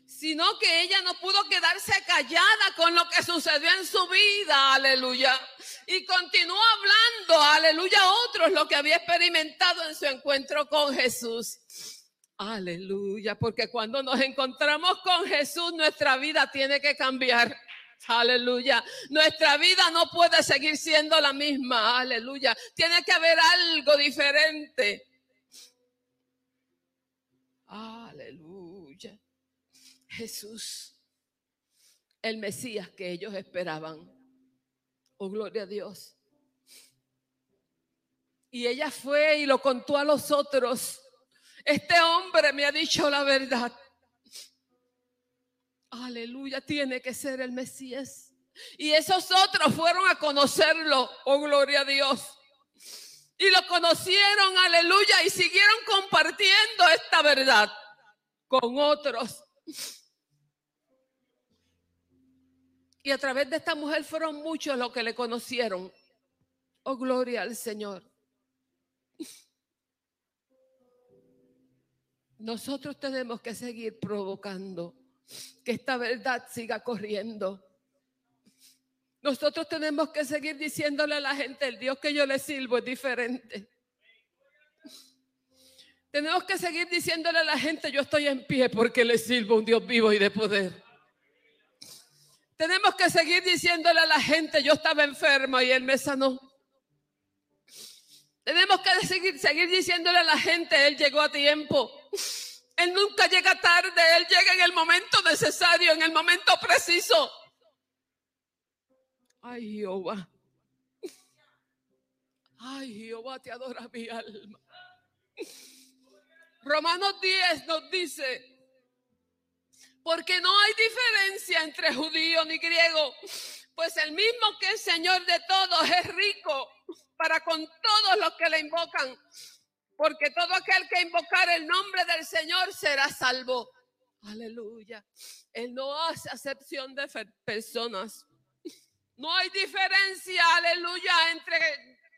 sino 0.07 0.59
que 0.59 0.83
ella 0.83 1.01
no 1.03 1.14
pudo 1.14 1.42
quedarse 1.49 1.92
callada 2.07 2.75
con 2.77 2.95
lo 2.95 3.09
que 3.09 3.23
sucedió 3.23 3.68
en 3.79 3.87
su 3.87 4.07
vida, 4.09 4.75
aleluya. 4.75 5.38
Y 5.87 6.05
continuó 6.05 6.59
hablando, 6.59 7.42
aleluya, 7.42 8.01
a 8.01 8.12
otros 8.29 8.53
lo 8.53 8.68
que 8.68 8.77
había 8.77 8.97
experimentado 8.97 9.88
en 9.88 9.95
su 9.95 10.07
encuentro 10.07 10.68
con 10.68 10.95
Jesús. 10.95 11.59
Aleluya, 12.38 13.38
porque 13.38 13.68
cuando 13.68 14.03
nos 14.03 14.21
encontramos 14.21 14.99
con 15.03 15.27
Jesús, 15.27 15.73
nuestra 15.75 16.16
vida 16.16 16.51
tiene 16.51 16.81
que 16.81 16.97
cambiar. 16.97 17.57
Aleluya. 18.09 18.85
Nuestra 19.11 19.57
vida 19.59 19.90
no 19.92 20.11
puede 20.11 20.42
seguir 20.42 20.77
siendo 20.77 21.21
la 21.21 21.33
misma. 21.33 22.01
Aleluya. 22.01 22.57
Tiene 22.75 23.03
que 23.05 23.12
haber 23.12 23.38
algo 23.38 23.97
diferente. 23.97 25.12
Aleluya. 27.73 29.19
Jesús, 30.07 30.95
el 32.21 32.37
Mesías 32.37 32.91
que 32.91 33.11
ellos 33.11 33.33
esperaban. 33.33 34.13
Oh, 35.17 35.31
gloria 35.31 35.63
a 35.63 35.67
Dios. 35.67 36.15
Y 38.51 38.67
ella 38.67 38.91
fue 38.91 39.39
y 39.39 39.47
lo 39.47 39.59
contó 39.59 39.97
a 39.97 40.05
los 40.05 40.31
otros. 40.31 41.01
Este 41.65 41.99
hombre 41.99 42.53
me 42.53 42.67
ha 42.67 42.73
dicho 42.73 43.09
la 43.09 43.23
verdad. 43.23 43.73
Aleluya, 45.88 46.61
tiene 46.61 47.01
que 47.01 47.15
ser 47.15 47.40
el 47.40 47.53
Mesías. 47.53 48.35
Y 48.77 48.90
esos 48.90 49.31
otros 49.31 49.75
fueron 49.75 50.07
a 50.11 50.19
conocerlo. 50.19 51.09
Oh, 51.25 51.40
gloria 51.40 51.81
a 51.81 51.85
Dios 51.87 52.38
y 53.43 53.51
lo 53.51 53.67
conocieron, 53.67 54.57
aleluya, 54.57 55.25
y 55.25 55.31
siguieron 55.31 55.77
compartiendo 55.85 56.88
esta 56.95 57.23
verdad 57.23 57.73
con 58.47 58.79
otros. 58.79 59.43
Y 63.03 63.11
a 63.11 63.19
través 63.19 63.51
de 63.51 63.57
esta 63.57 63.75
mujer 63.75 64.05
fueron 64.05 64.37
muchos 64.37 64.79
los 64.79 64.93
que 64.93 65.03
le 65.03 65.13
conocieron. 65.13 65.93
Oh, 66.85 66.97
gloria 66.97 67.43
al 67.43 67.57
Señor. 67.57 68.09
Nosotros 72.38 73.01
tenemos 73.01 73.40
que 73.40 73.57
seguir 73.57 73.99
provocando 73.99 74.95
que 75.65 75.73
esta 75.73 75.97
verdad 75.97 76.47
siga 76.49 76.79
corriendo. 76.85 77.61
Nosotros 79.23 79.68
tenemos 79.68 80.10
que 80.10 80.25
seguir 80.25 80.56
diciéndole 80.56 81.14
a 81.14 81.20
la 81.20 81.37
gente, 81.37 81.68
el 81.68 81.79
Dios 81.79 81.98
que 82.00 82.12
yo 82.12 82.27
le 82.27 82.40
sirvo 82.40 82.79
es 82.79 82.85
diferente. 82.85 83.68
Tenemos 86.10 86.42
que 86.44 86.58
seguir 86.58 86.88
diciéndole 86.88 87.38
a 87.38 87.44
la 87.44 87.56
gente, 87.56 87.92
yo 87.92 88.00
estoy 88.00 88.27
en 88.27 88.44
pie 88.44 88.68
porque 88.68 89.04
le 89.04 89.16
sirvo 89.16 89.56
un 89.56 89.64
Dios 89.64 89.87
vivo 89.87 90.12
y 90.12 90.18
de 90.18 90.31
poder. 90.31 90.83
Tenemos 92.56 92.96
que 92.96 93.08
seguir 93.10 93.44
diciéndole 93.44 94.00
a 94.00 94.06
la 94.06 94.20
gente, 94.20 94.60
yo 94.62 94.73
estaba 94.73 95.04
enferma 95.04 95.62
y 95.62 95.70
Él 95.70 95.85
me 95.85 95.96
sanó. 95.96 96.38
Tenemos 98.42 98.81
que 98.81 99.06
seguir, 99.06 99.38
seguir 99.38 99.70
diciéndole 99.70 100.18
a 100.18 100.25
la 100.25 100.38
gente, 100.38 100.87
Él 100.87 100.96
llegó 100.96 101.20
a 101.20 101.31
tiempo. 101.31 101.92
Él 102.77 102.92
nunca 102.92 103.29
llega 103.29 103.58
tarde, 103.60 104.02
Él 104.16 104.27
llega 104.29 104.54
en 104.54 104.60
el 104.62 104.73
momento 104.73 105.23
necesario, 105.23 105.92
en 105.92 106.02
el 106.02 106.12
momento 106.12 106.52
preciso. 106.60 107.31
Ay, 109.43 109.79
Jehová. 109.79 110.29
Ay, 112.59 112.95
Jehová, 112.95 113.40
te 113.40 113.51
adora 113.51 113.88
mi 113.93 114.09
alma. 114.09 114.61
Romanos 116.63 117.21
10 117.21 117.67
nos 117.67 117.90
dice, 117.90 118.53
porque 120.05 120.40
no 120.40 120.61
hay 120.61 120.73
diferencia 120.75 121.65
entre 121.65 121.93
judío 121.93 122.45
ni 122.45 122.59
griego, 122.59 123.15
pues 123.75 123.97
el 123.97 124.13
mismo 124.13 124.59
que 124.61 124.71
es 124.71 124.81
Señor 124.81 125.27
de 125.27 125.40
todos 125.49 125.90
es 125.90 126.15
rico 126.15 126.69
para 127.17 127.40
con 127.40 127.67
todos 127.67 128.19
los 128.21 128.35
que 128.35 128.49
le 128.49 128.61
invocan, 128.61 129.17
porque 129.97 130.31
todo 130.31 130.55
aquel 130.55 130.88
que 130.88 131.03
invocar 131.03 131.49
el 131.49 131.67
nombre 131.67 132.05
del 132.05 132.25
Señor 132.25 132.73
será 132.73 133.09
salvo. 133.09 133.71
Aleluya. 134.23 135.05
Él 135.53 135.75
no 135.75 136.01
hace 136.05 136.31
acepción 136.31 136.95
de 136.95 137.09
personas. 137.45 138.25
No 139.23 139.33
hay 139.37 139.48
diferencia, 139.50 140.42
aleluya, 140.56 141.31
entre, 141.31 141.56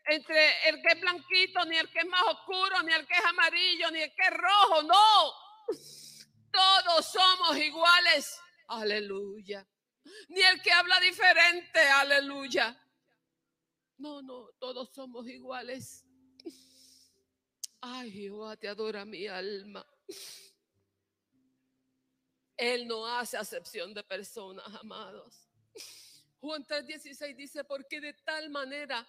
entre 0.05 0.69
el 0.69 0.81
que 0.81 0.87
es 0.87 0.99
blanquito, 0.99 1.63
ni 1.65 1.77
el 1.77 1.87
que 1.91 1.99
es 1.99 2.07
más 2.07 2.23
oscuro, 2.23 2.81
ni 2.81 2.91
el 2.93 3.05
que 3.05 3.13
es 3.13 3.25
amarillo, 3.25 3.91
ni 3.91 4.01
el 4.01 4.11
que 4.15 4.23
es 4.23 4.31
rojo. 4.31 4.81
No. 4.81 5.31
Todos 6.51 7.05
somos 7.05 7.57
iguales. 7.59 8.39
Aleluya. 8.69 9.67
ni 10.29 10.41
el 10.41 10.59
que 10.63 10.71
habla 10.71 10.99
diferente, 10.99 11.79
aleluya. 11.79 12.75
No, 13.97 14.23
no, 14.23 14.49
todos 14.57 14.89
somos 14.91 15.27
iguales. 15.27 16.03
Ay, 17.81 18.13
Jehová, 18.13 18.57
te 18.57 18.67
adora 18.67 19.05
mi 19.05 19.27
alma. 19.27 19.85
Él 22.57 22.87
no 22.87 23.05
hace 23.05 23.37
acepción 23.37 23.93
de 23.93 24.03
personas, 24.03 24.65
amados. 24.81 25.47
Juan 26.45 26.63
3:16 26.63 27.35
dice, 27.35 27.63
porque 27.63 27.99
de 27.99 28.13
tal 28.13 28.51
manera 28.51 29.03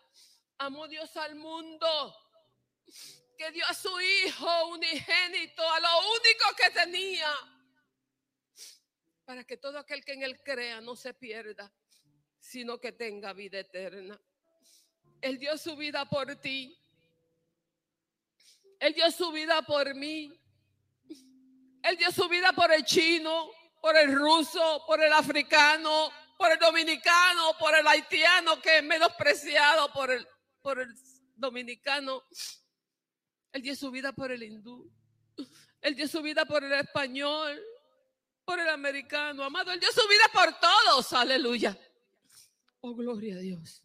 amó 0.57 0.89
Dios 0.89 1.15
al 1.19 1.35
mundo 1.35 1.87
que 3.37 3.51
dio 3.51 3.63
a 3.67 3.75
su 3.75 3.91
Hijo 4.01 4.69
unigénito, 4.69 5.71
a 5.71 5.81
lo 5.81 5.99
único 6.13 6.57
que 6.57 6.71
tenía, 6.71 7.31
para 9.27 9.45
que 9.45 9.59
todo 9.59 9.79
aquel 9.79 10.03
que 10.03 10.15
en 10.15 10.23
Él 10.23 10.43
crea 10.43 10.81
no 10.81 10.97
se 10.97 11.13
pierda, 11.13 11.71
sino 12.39 12.81
que 12.81 12.93
tenga 12.93 13.35
vida 13.35 13.59
eterna. 13.59 14.19
Él 15.21 15.39
dio 15.39 15.59
su 15.59 15.77
vida 15.77 16.09
por 16.09 16.37
ti. 16.37 16.75
Él 18.81 18.95
dio 18.95 19.11
su 19.11 19.31
vida 19.31 19.61
por 19.61 19.95
mí. 19.95 20.41
Él 21.83 21.99
dio 21.99 22.11
su 22.13 22.31
vida 22.31 22.55
por 22.55 22.73
el 22.73 22.83
chino, 22.83 23.51
por 23.83 23.95
el 23.95 24.15
ruso, 24.15 24.85
por 24.87 25.03
el 25.03 25.13
africano, 25.13 26.11
por 26.37 26.53
el 26.53 26.59
dominicano, 26.59 27.57
por 27.59 27.75
el 27.75 27.87
haitiano 27.87 28.61
que 28.61 28.79
es 28.79 28.85
menospreciado 28.85 29.93
por 29.93 30.11
el, 30.11 30.27
por 30.61 30.81
el 30.81 30.95
dominicano. 31.35 32.25
Él 33.53 33.63
dio 33.63 33.75
su 33.75 33.91
vida 33.91 34.13
por 34.13 34.33
el 34.33 34.43
hindú. 34.43 34.91
Él 35.81 35.95
dio 35.95 36.09
su 36.09 36.21
vida 36.21 36.45
por 36.45 36.65
el 36.65 36.73
español, 36.73 37.63
por 38.45 38.61
el 38.61 38.69
americano. 38.69 39.45
Amado, 39.45 39.73
Él 39.73 39.81
dio 39.81 39.91
su 39.93 40.07
vida 40.09 40.25
por 40.33 40.59
todos. 40.59 41.13
Aleluya. 41.13 41.79
Oh, 42.81 42.95
gloria 42.95 43.37
a 43.37 43.39
Dios. 43.39 43.83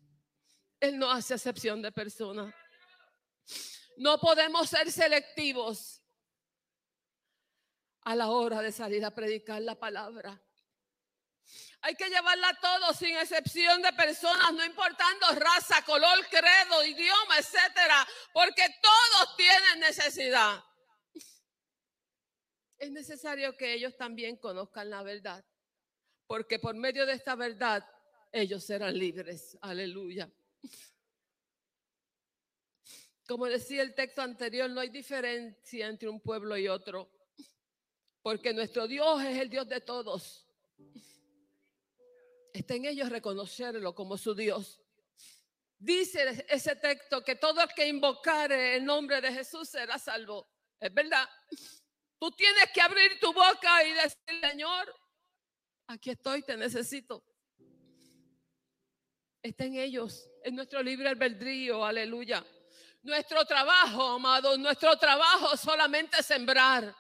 Él 0.80 0.98
no 0.98 1.12
hace 1.12 1.36
excepción 1.36 1.82
de 1.82 1.92
personas. 1.92 2.54
No 3.98 4.20
podemos 4.20 4.70
ser 4.70 4.92
selectivos 4.92 6.02
a 8.02 8.16
la 8.16 8.30
hora 8.30 8.62
de 8.62 8.72
salir 8.72 9.06
a 9.06 9.12
predicar 9.12 9.62
la 9.62 9.76
palabra. 9.76 10.42
Hay 11.84 11.96
que 11.96 12.10
llevarla 12.10 12.50
a 12.50 12.60
todos 12.60 12.98
sin 12.98 13.18
excepción 13.18 13.82
de 13.82 13.92
personas, 13.94 14.54
no 14.54 14.64
importando 14.64 15.28
raza, 15.34 15.84
color, 15.84 16.26
credo, 16.30 16.86
idioma, 16.86 17.40
etcétera, 17.40 18.08
porque 18.34 18.64
todos 18.82 19.36
tienen 19.36 19.80
necesidad. 19.80 20.64
Es 22.78 22.92
necesario 22.92 23.58
que 23.58 23.74
ellos 23.74 23.98
también 23.98 24.38
conozcan 24.38 24.92
la 24.92 25.02
verdad, 25.02 25.44
porque 26.28 26.60
por 26.60 26.76
medio 26.76 27.06
de 27.06 27.14
esta 27.14 27.36
verdad 27.36 27.84
ellos 28.32 28.64
serán 28.64 28.98
libres. 28.98 29.58
Aleluya. 29.62 30.32
Como 33.28 33.48
decía 33.48 33.82
el 33.82 33.96
texto 33.96 34.22
anterior, 34.22 34.70
no 34.70 34.82
hay 34.82 34.90
diferencia 34.90 35.88
entre 35.88 36.10
un 36.10 36.20
pueblo 36.22 36.58
y 36.58 36.68
otro, 36.68 37.10
porque 38.22 38.54
nuestro 38.54 38.88
Dios 38.88 39.24
es 39.24 39.40
el 39.40 39.50
Dios 39.50 39.68
de 39.68 39.82
todos. 39.82 40.46
Está 42.54 42.76
en 42.76 42.86
ellos 42.86 43.10
reconocerlo 43.10 43.96
como 43.96 44.18
su 44.18 44.36
Dios. 44.36 44.82
Dice 45.78 46.46
ese 46.50 46.76
texto 46.76 47.24
que 47.24 47.36
todo 47.36 47.62
el 47.62 47.70
que 47.70 47.88
invocare 47.88 48.76
el 48.76 48.86
nombre 48.86 49.20
de 49.22 49.34
Jesús 49.34 49.70
será 49.70 49.98
salvo. 49.98 50.48
Es 50.80 50.94
verdad. 50.94 51.28
Tú 52.20 52.30
tienes 52.32 52.66
que 52.72 52.82
abrir 52.82 53.20
tu 53.20 53.34
boca 53.34 53.84
y 53.84 53.94
decir, 53.94 54.42
Señor, 54.42 54.96
aquí 55.88 56.12
estoy, 56.12 56.44
te 56.44 56.56
necesito. 56.56 57.24
Está 59.42 59.66
en 59.66 59.76
ellos, 59.76 60.30
en 60.44 60.56
nuestro 60.56 60.84
libre 60.84 61.10
albedrío, 61.10 61.84
aleluya. 61.84 62.46
Nuestro 63.02 63.44
trabajo, 63.46 64.10
amado, 64.10 64.56
nuestro 64.60 64.96
trabajo 64.98 65.58
solamente 65.58 66.22
sembrar. 66.22 66.96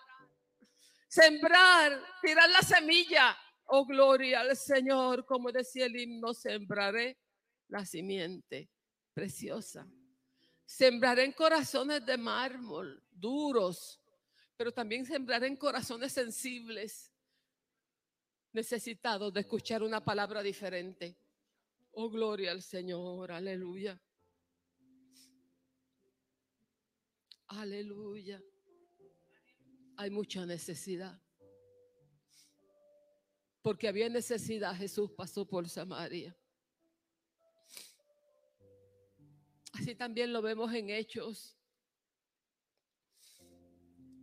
Sembrar, 1.07 2.03
tirar 2.23 2.49
la 2.49 2.61
semilla. 2.63 3.37
Oh, 3.65 3.85
gloria 3.85 4.41
al 4.41 4.55
Señor, 4.57 5.25
como 5.25 5.51
decía 5.51 5.85
el 5.85 5.95
himno, 5.95 6.33
sembraré 6.33 7.17
la 7.69 7.85
simiente 7.85 8.69
preciosa. 9.13 9.87
Sembraré 10.65 11.25
en 11.25 11.33
corazones 11.33 12.05
de 12.05 12.17
mármol, 12.17 13.03
duros, 13.09 13.99
pero 14.55 14.71
también 14.71 15.05
sembraré 15.05 15.47
en 15.47 15.57
corazones 15.57 16.13
sensibles, 16.13 17.11
necesitados 18.53 19.33
de 19.33 19.41
escuchar 19.41 19.83
una 19.83 20.03
palabra 20.03 20.41
diferente. 20.41 21.17
Oh, 21.91 22.09
gloria 22.09 22.51
al 22.51 22.61
Señor, 22.61 23.31
aleluya. 23.31 23.99
Aleluya. 27.47 28.41
Hay 29.97 30.09
mucha 30.09 30.45
necesidad. 30.45 31.21
Porque 33.61 33.87
había 33.87 34.09
necesidad, 34.09 34.75
Jesús 34.75 35.11
pasó 35.11 35.47
por 35.47 35.69
Samaria. 35.69 36.35
Así 39.73 39.95
también 39.95 40.33
lo 40.33 40.41
vemos 40.41 40.73
en 40.73 40.89
Hechos. 40.89 41.57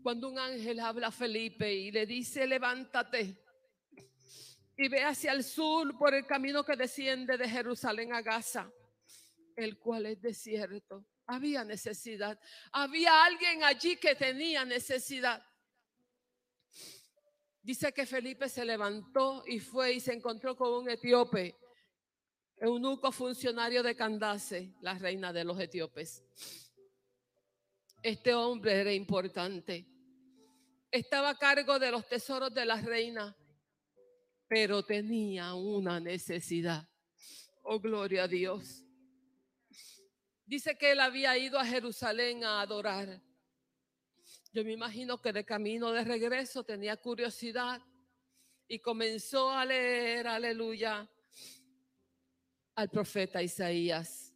Cuando 0.02 0.28
un 0.28 0.38
ángel 0.38 0.80
habla 0.80 1.08
a 1.08 1.12
Felipe 1.12 1.72
y 1.72 1.90
le 1.90 2.06
dice, 2.06 2.46
levántate 2.46 3.42
y 4.78 4.88
ve 4.88 5.02
hacia 5.02 5.32
el 5.32 5.42
sur 5.42 5.98
por 5.98 6.14
el 6.14 6.24
camino 6.24 6.64
que 6.64 6.76
desciende 6.76 7.36
de 7.36 7.48
Jerusalén 7.48 8.14
a 8.14 8.22
Gaza, 8.22 8.70
el 9.56 9.76
cual 9.76 10.06
es 10.06 10.22
desierto. 10.22 11.04
Había 11.26 11.64
necesidad. 11.64 12.38
Había 12.70 13.24
alguien 13.24 13.64
allí 13.64 13.96
que 13.96 14.14
tenía 14.14 14.64
necesidad. 14.64 15.44
Dice 17.68 17.92
que 17.92 18.06
Felipe 18.06 18.48
se 18.48 18.64
levantó 18.64 19.44
y 19.46 19.60
fue 19.60 19.92
y 19.92 20.00
se 20.00 20.14
encontró 20.14 20.56
con 20.56 20.72
un 20.72 20.88
etíope, 20.88 21.54
eunuco 22.56 23.12
funcionario 23.12 23.82
de 23.82 23.94
Candace, 23.94 24.74
la 24.80 24.94
reina 24.94 25.34
de 25.34 25.44
los 25.44 25.60
etíopes. 25.60 26.24
Este 28.02 28.32
hombre 28.32 28.72
era 28.72 28.90
importante. 28.90 29.86
Estaba 30.90 31.28
a 31.28 31.36
cargo 31.36 31.78
de 31.78 31.90
los 31.90 32.08
tesoros 32.08 32.54
de 32.54 32.64
la 32.64 32.80
reina, 32.80 33.36
pero 34.48 34.82
tenía 34.82 35.52
una 35.52 36.00
necesidad. 36.00 36.88
Oh, 37.64 37.78
gloria 37.78 38.22
a 38.22 38.28
Dios. 38.28 38.82
Dice 40.46 40.78
que 40.78 40.92
él 40.92 41.00
había 41.00 41.36
ido 41.36 41.58
a 41.58 41.66
Jerusalén 41.66 42.44
a 42.44 42.62
adorar. 42.62 43.20
Yo 44.52 44.64
me 44.64 44.72
imagino 44.72 45.20
que 45.20 45.32
de 45.32 45.44
camino 45.44 45.92
de 45.92 46.04
regreso 46.04 46.64
tenía 46.64 46.96
curiosidad 46.96 47.80
y 48.66 48.78
comenzó 48.78 49.50
a 49.50 49.64
leer, 49.64 50.26
aleluya, 50.26 51.08
al 52.74 52.88
profeta 52.88 53.42
Isaías. 53.42 54.32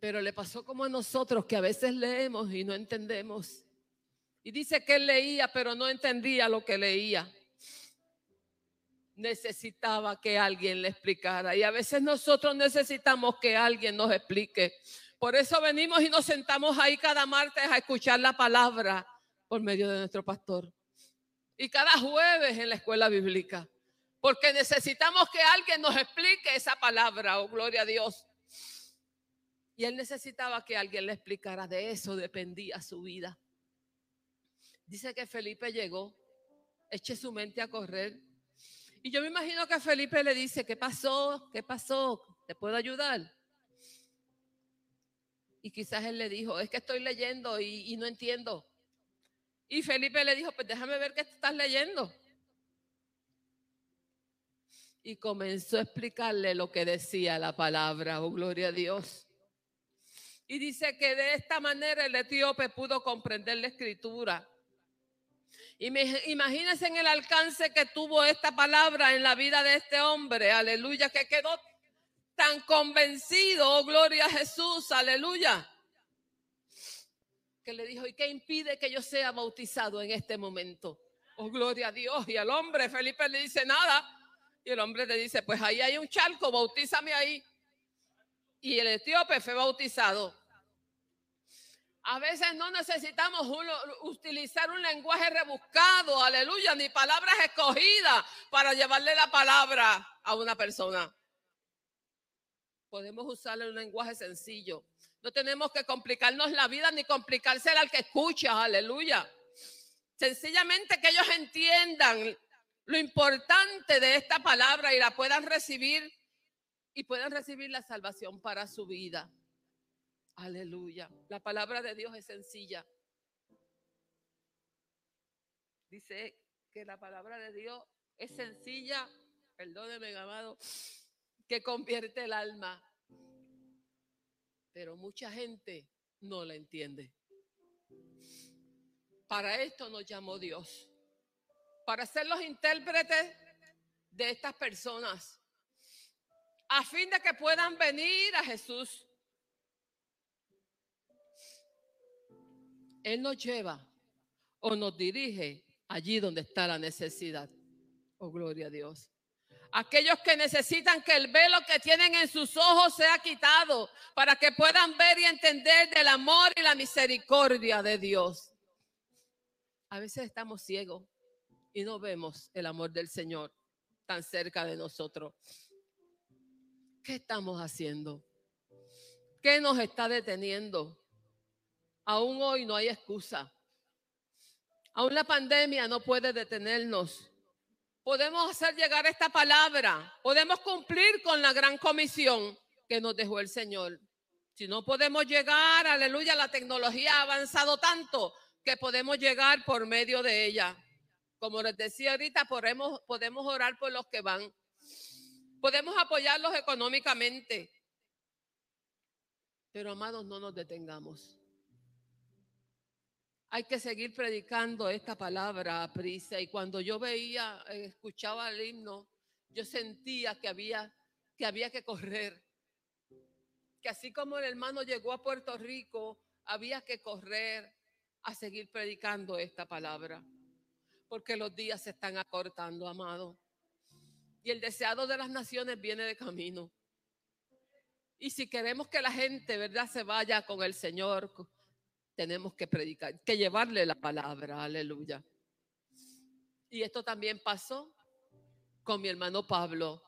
Pero 0.00 0.22
le 0.22 0.32
pasó 0.32 0.64
como 0.64 0.84
a 0.84 0.88
nosotros 0.88 1.44
que 1.44 1.56
a 1.56 1.60
veces 1.60 1.94
leemos 1.94 2.52
y 2.52 2.64
no 2.64 2.74
entendemos. 2.74 3.64
Y 4.42 4.50
dice 4.50 4.82
que 4.84 4.96
él 4.96 5.06
leía, 5.06 5.48
pero 5.48 5.74
no 5.74 5.88
entendía 5.88 6.48
lo 6.48 6.64
que 6.64 6.78
leía 6.78 7.30
necesitaba 9.20 10.20
que 10.20 10.38
alguien 10.38 10.82
le 10.82 10.88
explicara. 10.88 11.54
Y 11.54 11.62
a 11.62 11.70
veces 11.70 12.02
nosotros 12.02 12.56
necesitamos 12.56 13.36
que 13.40 13.56
alguien 13.56 13.96
nos 13.96 14.10
explique. 14.10 14.72
Por 15.20 15.36
eso 15.36 15.60
venimos 15.60 16.02
y 16.02 16.08
nos 16.08 16.24
sentamos 16.24 16.76
ahí 16.76 16.96
cada 16.96 17.26
martes 17.26 17.62
a 17.70 17.78
escuchar 17.78 18.18
la 18.18 18.32
palabra 18.32 19.06
por 19.46 19.60
medio 19.60 19.88
de 19.88 19.98
nuestro 19.98 20.24
pastor. 20.24 20.72
Y 21.56 21.68
cada 21.68 21.92
jueves 21.92 22.58
en 22.58 22.68
la 22.70 22.74
escuela 22.74 23.08
bíblica. 23.08 23.68
Porque 24.18 24.52
necesitamos 24.52 25.30
que 25.30 25.40
alguien 25.40 25.80
nos 25.80 25.96
explique 25.96 26.56
esa 26.56 26.74
palabra, 26.74 27.38
oh 27.38 27.48
gloria 27.48 27.82
a 27.82 27.84
Dios. 27.84 28.26
Y 29.76 29.84
él 29.84 29.94
necesitaba 29.94 30.64
que 30.64 30.76
alguien 30.76 31.06
le 31.06 31.12
explicara. 31.12 31.68
De 31.68 31.92
eso 31.92 32.16
dependía 32.16 32.82
su 32.82 33.00
vida. 33.02 33.38
Dice 34.84 35.14
que 35.14 35.24
Felipe 35.26 35.72
llegó, 35.72 36.16
eche 36.90 37.14
su 37.14 37.30
mente 37.30 37.62
a 37.62 37.68
correr 37.68 38.20
y 39.02 39.10
yo 39.10 39.22
me 39.22 39.28
imagino 39.28 39.66
que 39.66 39.80
Felipe 39.80 40.22
le 40.22 40.34
dice, 40.34 40.64
¿qué 40.64 40.76
pasó? 40.76 41.48
¿Qué 41.52 41.62
pasó? 41.62 42.22
¿Te 42.46 42.54
puedo 42.54 42.76
ayudar? 42.76 43.34
Y 45.62 45.70
quizás 45.70 46.04
él 46.04 46.18
le 46.18 46.28
dijo, 46.28 46.58
es 46.58 46.70
que 46.70 46.78
estoy 46.78 47.00
leyendo 47.00 47.60
y, 47.60 47.96
no 47.96 48.06
entiendo. 48.06 48.66
Y 49.68 49.82
Felipe 49.82 50.24
le 50.24 50.34
dijo, 50.34 50.52
pues 50.52 50.66
déjame 50.66 50.98
ver 50.98 51.12
qué 51.14 51.20
estás 51.20 51.54
leyendo. 51.54 52.12
Y 55.02 55.16
comenzó 55.16 55.78
a 55.78 55.82
explicarle 55.82 56.54
lo 56.54 56.70
que 56.70 56.84
decía 56.84 57.38
la 57.38 57.56
palabra, 57.56 58.22
oh 58.22 58.30
gloria 58.30 58.68
a 58.68 58.72
Dios. 58.72 59.26
Y 60.46 60.58
dice 60.58 60.96
que 60.96 61.14
de 61.14 61.34
esta 61.34 61.60
manera 61.60 62.06
el 62.06 62.14
etíope 62.14 62.68
pudo 62.70 63.04
comprender 63.04 63.58
la 63.58 63.68
escritura 63.68 64.48
Y 65.78 65.86
imagínense 65.86 66.88
en 66.88 66.96
el 66.96 67.06
alcance 67.06 67.72
que 67.72 67.86
tuvo 67.86 68.24
esta 68.24 68.50
palabra 68.56 69.14
en 69.14 69.22
la 69.22 69.36
vida 69.36 69.62
de 69.62 69.76
este 69.76 70.00
hombre, 70.00 70.50
aleluya, 70.50 71.08
que 71.08 71.28
quedó 71.28 71.56
tan 72.40 72.60
convencido, 72.62 73.70
oh 73.70 73.84
gloria 73.84 74.24
a 74.24 74.30
Jesús, 74.30 74.90
aleluya, 74.92 75.70
que 77.62 77.74
le 77.74 77.86
dijo, 77.86 78.06
¿y 78.06 78.14
qué 78.14 78.28
impide 78.28 78.78
que 78.78 78.90
yo 78.90 79.02
sea 79.02 79.30
bautizado 79.30 80.00
en 80.00 80.10
este 80.10 80.38
momento? 80.38 80.98
Oh, 81.36 81.50
gloria 81.50 81.88
a 81.88 81.92
Dios. 81.92 82.26
Y 82.28 82.38
al 82.38 82.48
hombre, 82.48 82.88
Felipe 82.88 83.28
le 83.28 83.40
dice 83.40 83.66
nada. 83.66 84.08
Y 84.64 84.70
el 84.70 84.80
hombre 84.80 85.04
le 85.04 85.16
dice, 85.16 85.42
pues 85.42 85.60
ahí 85.60 85.82
hay 85.82 85.98
un 85.98 86.08
charco, 86.08 86.50
bautízame 86.50 87.12
ahí. 87.12 87.44
Y 88.60 88.78
el 88.78 88.86
etíope 88.86 89.38
fue 89.40 89.52
bautizado. 89.52 90.34
A 92.04 92.18
veces 92.20 92.54
no 92.54 92.70
necesitamos 92.70 93.46
utilizar 94.00 94.70
un 94.70 94.80
lenguaje 94.80 95.28
rebuscado, 95.28 96.24
aleluya, 96.24 96.74
ni 96.74 96.88
palabras 96.88 97.34
escogidas 97.44 98.24
para 98.50 98.72
llevarle 98.72 99.14
la 99.14 99.30
palabra 99.30 100.20
a 100.22 100.34
una 100.36 100.56
persona. 100.56 101.14
Podemos 102.90 103.24
usarle 103.26 103.68
un 103.68 103.76
lenguaje 103.76 104.14
sencillo. 104.14 104.84
No 105.22 105.30
tenemos 105.30 105.72
que 105.72 105.84
complicarnos 105.84 106.50
la 106.50 106.66
vida 106.66 106.90
ni 106.90 107.04
complicársela 107.04 107.80
al 107.80 107.90
que 107.90 107.98
escucha, 107.98 108.62
aleluya. 108.62 109.30
Sencillamente 110.16 111.00
que 111.00 111.08
ellos 111.08 111.28
entiendan 111.36 112.36
lo 112.86 112.98
importante 112.98 114.00
de 114.00 114.16
esta 114.16 114.40
palabra 114.40 114.92
y 114.92 114.98
la 114.98 115.12
puedan 115.12 115.46
recibir 115.46 116.12
y 116.92 117.04
puedan 117.04 117.30
recibir 117.30 117.70
la 117.70 117.82
salvación 117.82 118.40
para 118.40 118.66
su 118.66 118.86
vida. 118.86 119.30
Aleluya. 120.36 121.08
La 121.28 121.38
palabra 121.40 121.82
de 121.82 121.94
Dios 121.94 122.14
es 122.16 122.26
sencilla. 122.26 122.84
Dice 125.88 126.38
que 126.72 126.84
la 126.84 126.96
palabra 126.96 127.38
de 127.38 127.52
Dios 127.52 127.82
es 128.16 128.34
sencilla, 128.34 129.08
perdóneme, 129.56 130.16
amado, 130.16 130.58
que 131.50 131.60
convierte 131.60 132.22
el 132.22 132.32
alma. 132.32 132.80
Pero 134.72 134.96
mucha 134.96 135.32
gente 135.32 135.90
no 136.20 136.44
la 136.44 136.54
entiende. 136.54 137.12
Para 139.26 139.60
esto 139.60 139.90
nos 139.90 140.04
llamó 140.04 140.38
Dios. 140.38 140.88
Para 141.84 142.06
ser 142.06 142.28
los 142.28 142.40
intérpretes 142.40 143.34
de 144.12 144.30
estas 144.30 144.54
personas. 144.54 145.42
A 146.68 146.84
fin 146.84 147.10
de 147.10 147.18
que 147.18 147.34
puedan 147.34 147.76
venir 147.76 148.32
a 148.36 148.44
Jesús 148.44 149.04
Él 153.02 153.22
nos 153.22 153.36
lleva 153.38 153.84
o 154.60 154.76
nos 154.76 154.96
dirige 154.96 155.64
allí 155.88 156.20
donde 156.20 156.42
está 156.42 156.68
la 156.68 156.78
necesidad. 156.78 157.50
Oh, 158.18 158.30
gloria 158.30 158.68
a 158.68 158.70
Dios. 158.70 159.10
Aquellos 159.72 160.18
que 160.20 160.36
necesitan 160.36 161.02
que 161.02 161.14
el 161.14 161.28
velo 161.28 161.58
que 161.66 161.78
tienen 161.78 162.14
en 162.14 162.28
sus 162.28 162.56
ojos 162.56 162.94
sea 162.94 163.18
quitado 163.18 163.88
para 164.14 164.34
que 164.36 164.50
puedan 164.52 164.96
ver 164.96 165.18
y 165.18 165.24
entender 165.24 165.90
del 165.90 166.08
amor 166.08 166.52
y 166.56 166.62
la 166.62 166.74
misericordia 166.74 167.82
de 167.82 167.98
Dios. 167.98 168.52
A 169.90 170.00
veces 170.00 170.24
estamos 170.24 170.62
ciegos 170.62 171.04
y 171.72 171.84
no 171.84 171.98
vemos 171.98 172.50
el 172.52 172.66
amor 172.66 172.90
del 172.90 173.08
Señor 173.08 173.52
tan 174.06 174.22
cerca 174.24 174.64
de 174.64 174.76
nosotros. 174.76 175.34
¿Qué 177.04 177.14
estamos 177.16 177.60
haciendo? 177.60 178.24
¿Qué 179.40 179.60
nos 179.60 179.78
está 179.78 180.08
deteniendo? 180.08 180.98
Aún 182.04 182.42
hoy 182.42 182.66
no 182.66 182.74
hay 182.74 182.88
excusa. 182.88 183.52
Aún 184.92 185.14
la 185.14 185.24
pandemia 185.24 185.86
no 185.86 186.00
puede 186.00 186.32
detenernos. 186.32 187.29
Podemos 188.02 188.50
hacer 188.50 188.74
llegar 188.76 189.06
esta 189.06 189.28
palabra. 189.28 190.18
Podemos 190.22 190.60
cumplir 190.60 191.22
con 191.22 191.42
la 191.42 191.52
gran 191.52 191.76
comisión 191.78 192.58
que 192.88 193.00
nos 193.00 193.14
dejó 193.14 193.40
el 193.40 193.48
Señor. 193.48 194.00
Si 194.54 194.66
no 194.68 194.84
podemos 194.84 195.26
llegar, 195.26 195.86
aleluya, 195.86 196.34
la 196.34 196.50
tecnología 196.50 197.18
ha 197.18 197.22
avanzado 197.22 197.78
tanto 197.78 198.34
que 198.64 198.76
podemos 198.76 199.18
llegar 199.18 199.64
por 199.64 199.86
medio 199.86 200.22
de 200.22 200.46
ella. 200.46 200.76
Como 201.38 201.62
les 201.62 201.76
decía 201.76 202.12
ahorita, 202.12 202.44
podemos, 202.44 203.00
podemos 203.06 203.46
orar 203.46 203.78
por 203.78 203.92
los 203.92 204.06
que 204.08 204.20
van. 204.20 204.52
Podemos 205.60 205.94
apoyarlos 205.98 206.54
económicamente. 206.54 207.70
Pero 209.72 209.92
amados, 209.92 210.26
no 210.26 210.40
nos 210.40 210.54
detengamos. 210.54 211.39
Hay 213.52 213.64
que 213.64 213.80
seguir 213.80 214.14
predicando 214.14 214.88
esta 214.88 215.18
palabra 215.18 215.82
a 215.82 215.92
prisa. 215.92 216.40
Y 216.40 216.46
cuando 216.46 216.80
yo 216.80 217.00
veía, 217.00 217.60
eh, 217.68 217.86
escuchaba 217.86 218.48
el 218.48 218.60
himno, 218.60 219.08
yo 219.48 219.64
sentía 219.64 220.38
que 220.38 220.46
había, 220.46 220.94
que 221.36 221.82
correr. 221.82 222.40
Que 223.80 223.88
así 223.88 224.12
como 224.12 224.38
el 224.38 224.44
hermano 224.44 224.84
llegó 224.84 225.12
a 225.12 225.20
Puerto 225.20 225.58
Rico, 225.58 226.20
había 226.44 226.82
que 226.82 227.02
correr 227.02 227.74
a 228.22 228.34
seguir 228.34 228.70
predicando 228.70 229.36
esta 229.36 229.66
palabra. 229.66 230.22
Porque 231.08 231.36
los 231.36 231.52
días 231.52 231.82
se 231.82 231.90
están 231.90 232.18
acortando, 232.18 232.86
amado. 232.86 233.36
Y 234.44 234.52
el 234.52 234.60
deseado 234.60 235.08
de 235.08 235.16
las 235.16 235.28
naciones 235.28 235.80
viene 235.80 236.04
de 236.04 236.14
camino. 236.14 236.70
Y 238.20 238.30
si 238.30 238.46
queremos 238.46 238.86
que 238.86 239.02
la 239.02 239.10
gente, 239.10 239.56
¿verdad?, 239.56 239.88
se 239.90 240.04
vaya 240.04 240.46
con 240.46 240.62
el 240.62 240.74
Señor, 240.74 241.32
tenemos 242.20 242.52
que 242.52 242.66
predicar, 242.66 243.18
que 243.24 243.38
llevarle 243.38 243.86
la 243.86 243.94
palabra, 243.94 244.62
aleluya. 244.62 245.24
Y 246.68 246.82
esto 246.82 247.02
también 247.02 247.40
pasó 247.42 247.90
con 248.82 249.00
mi 249.00 249.08
hermano 249.08 249.46
Pablo. 249.46 250.02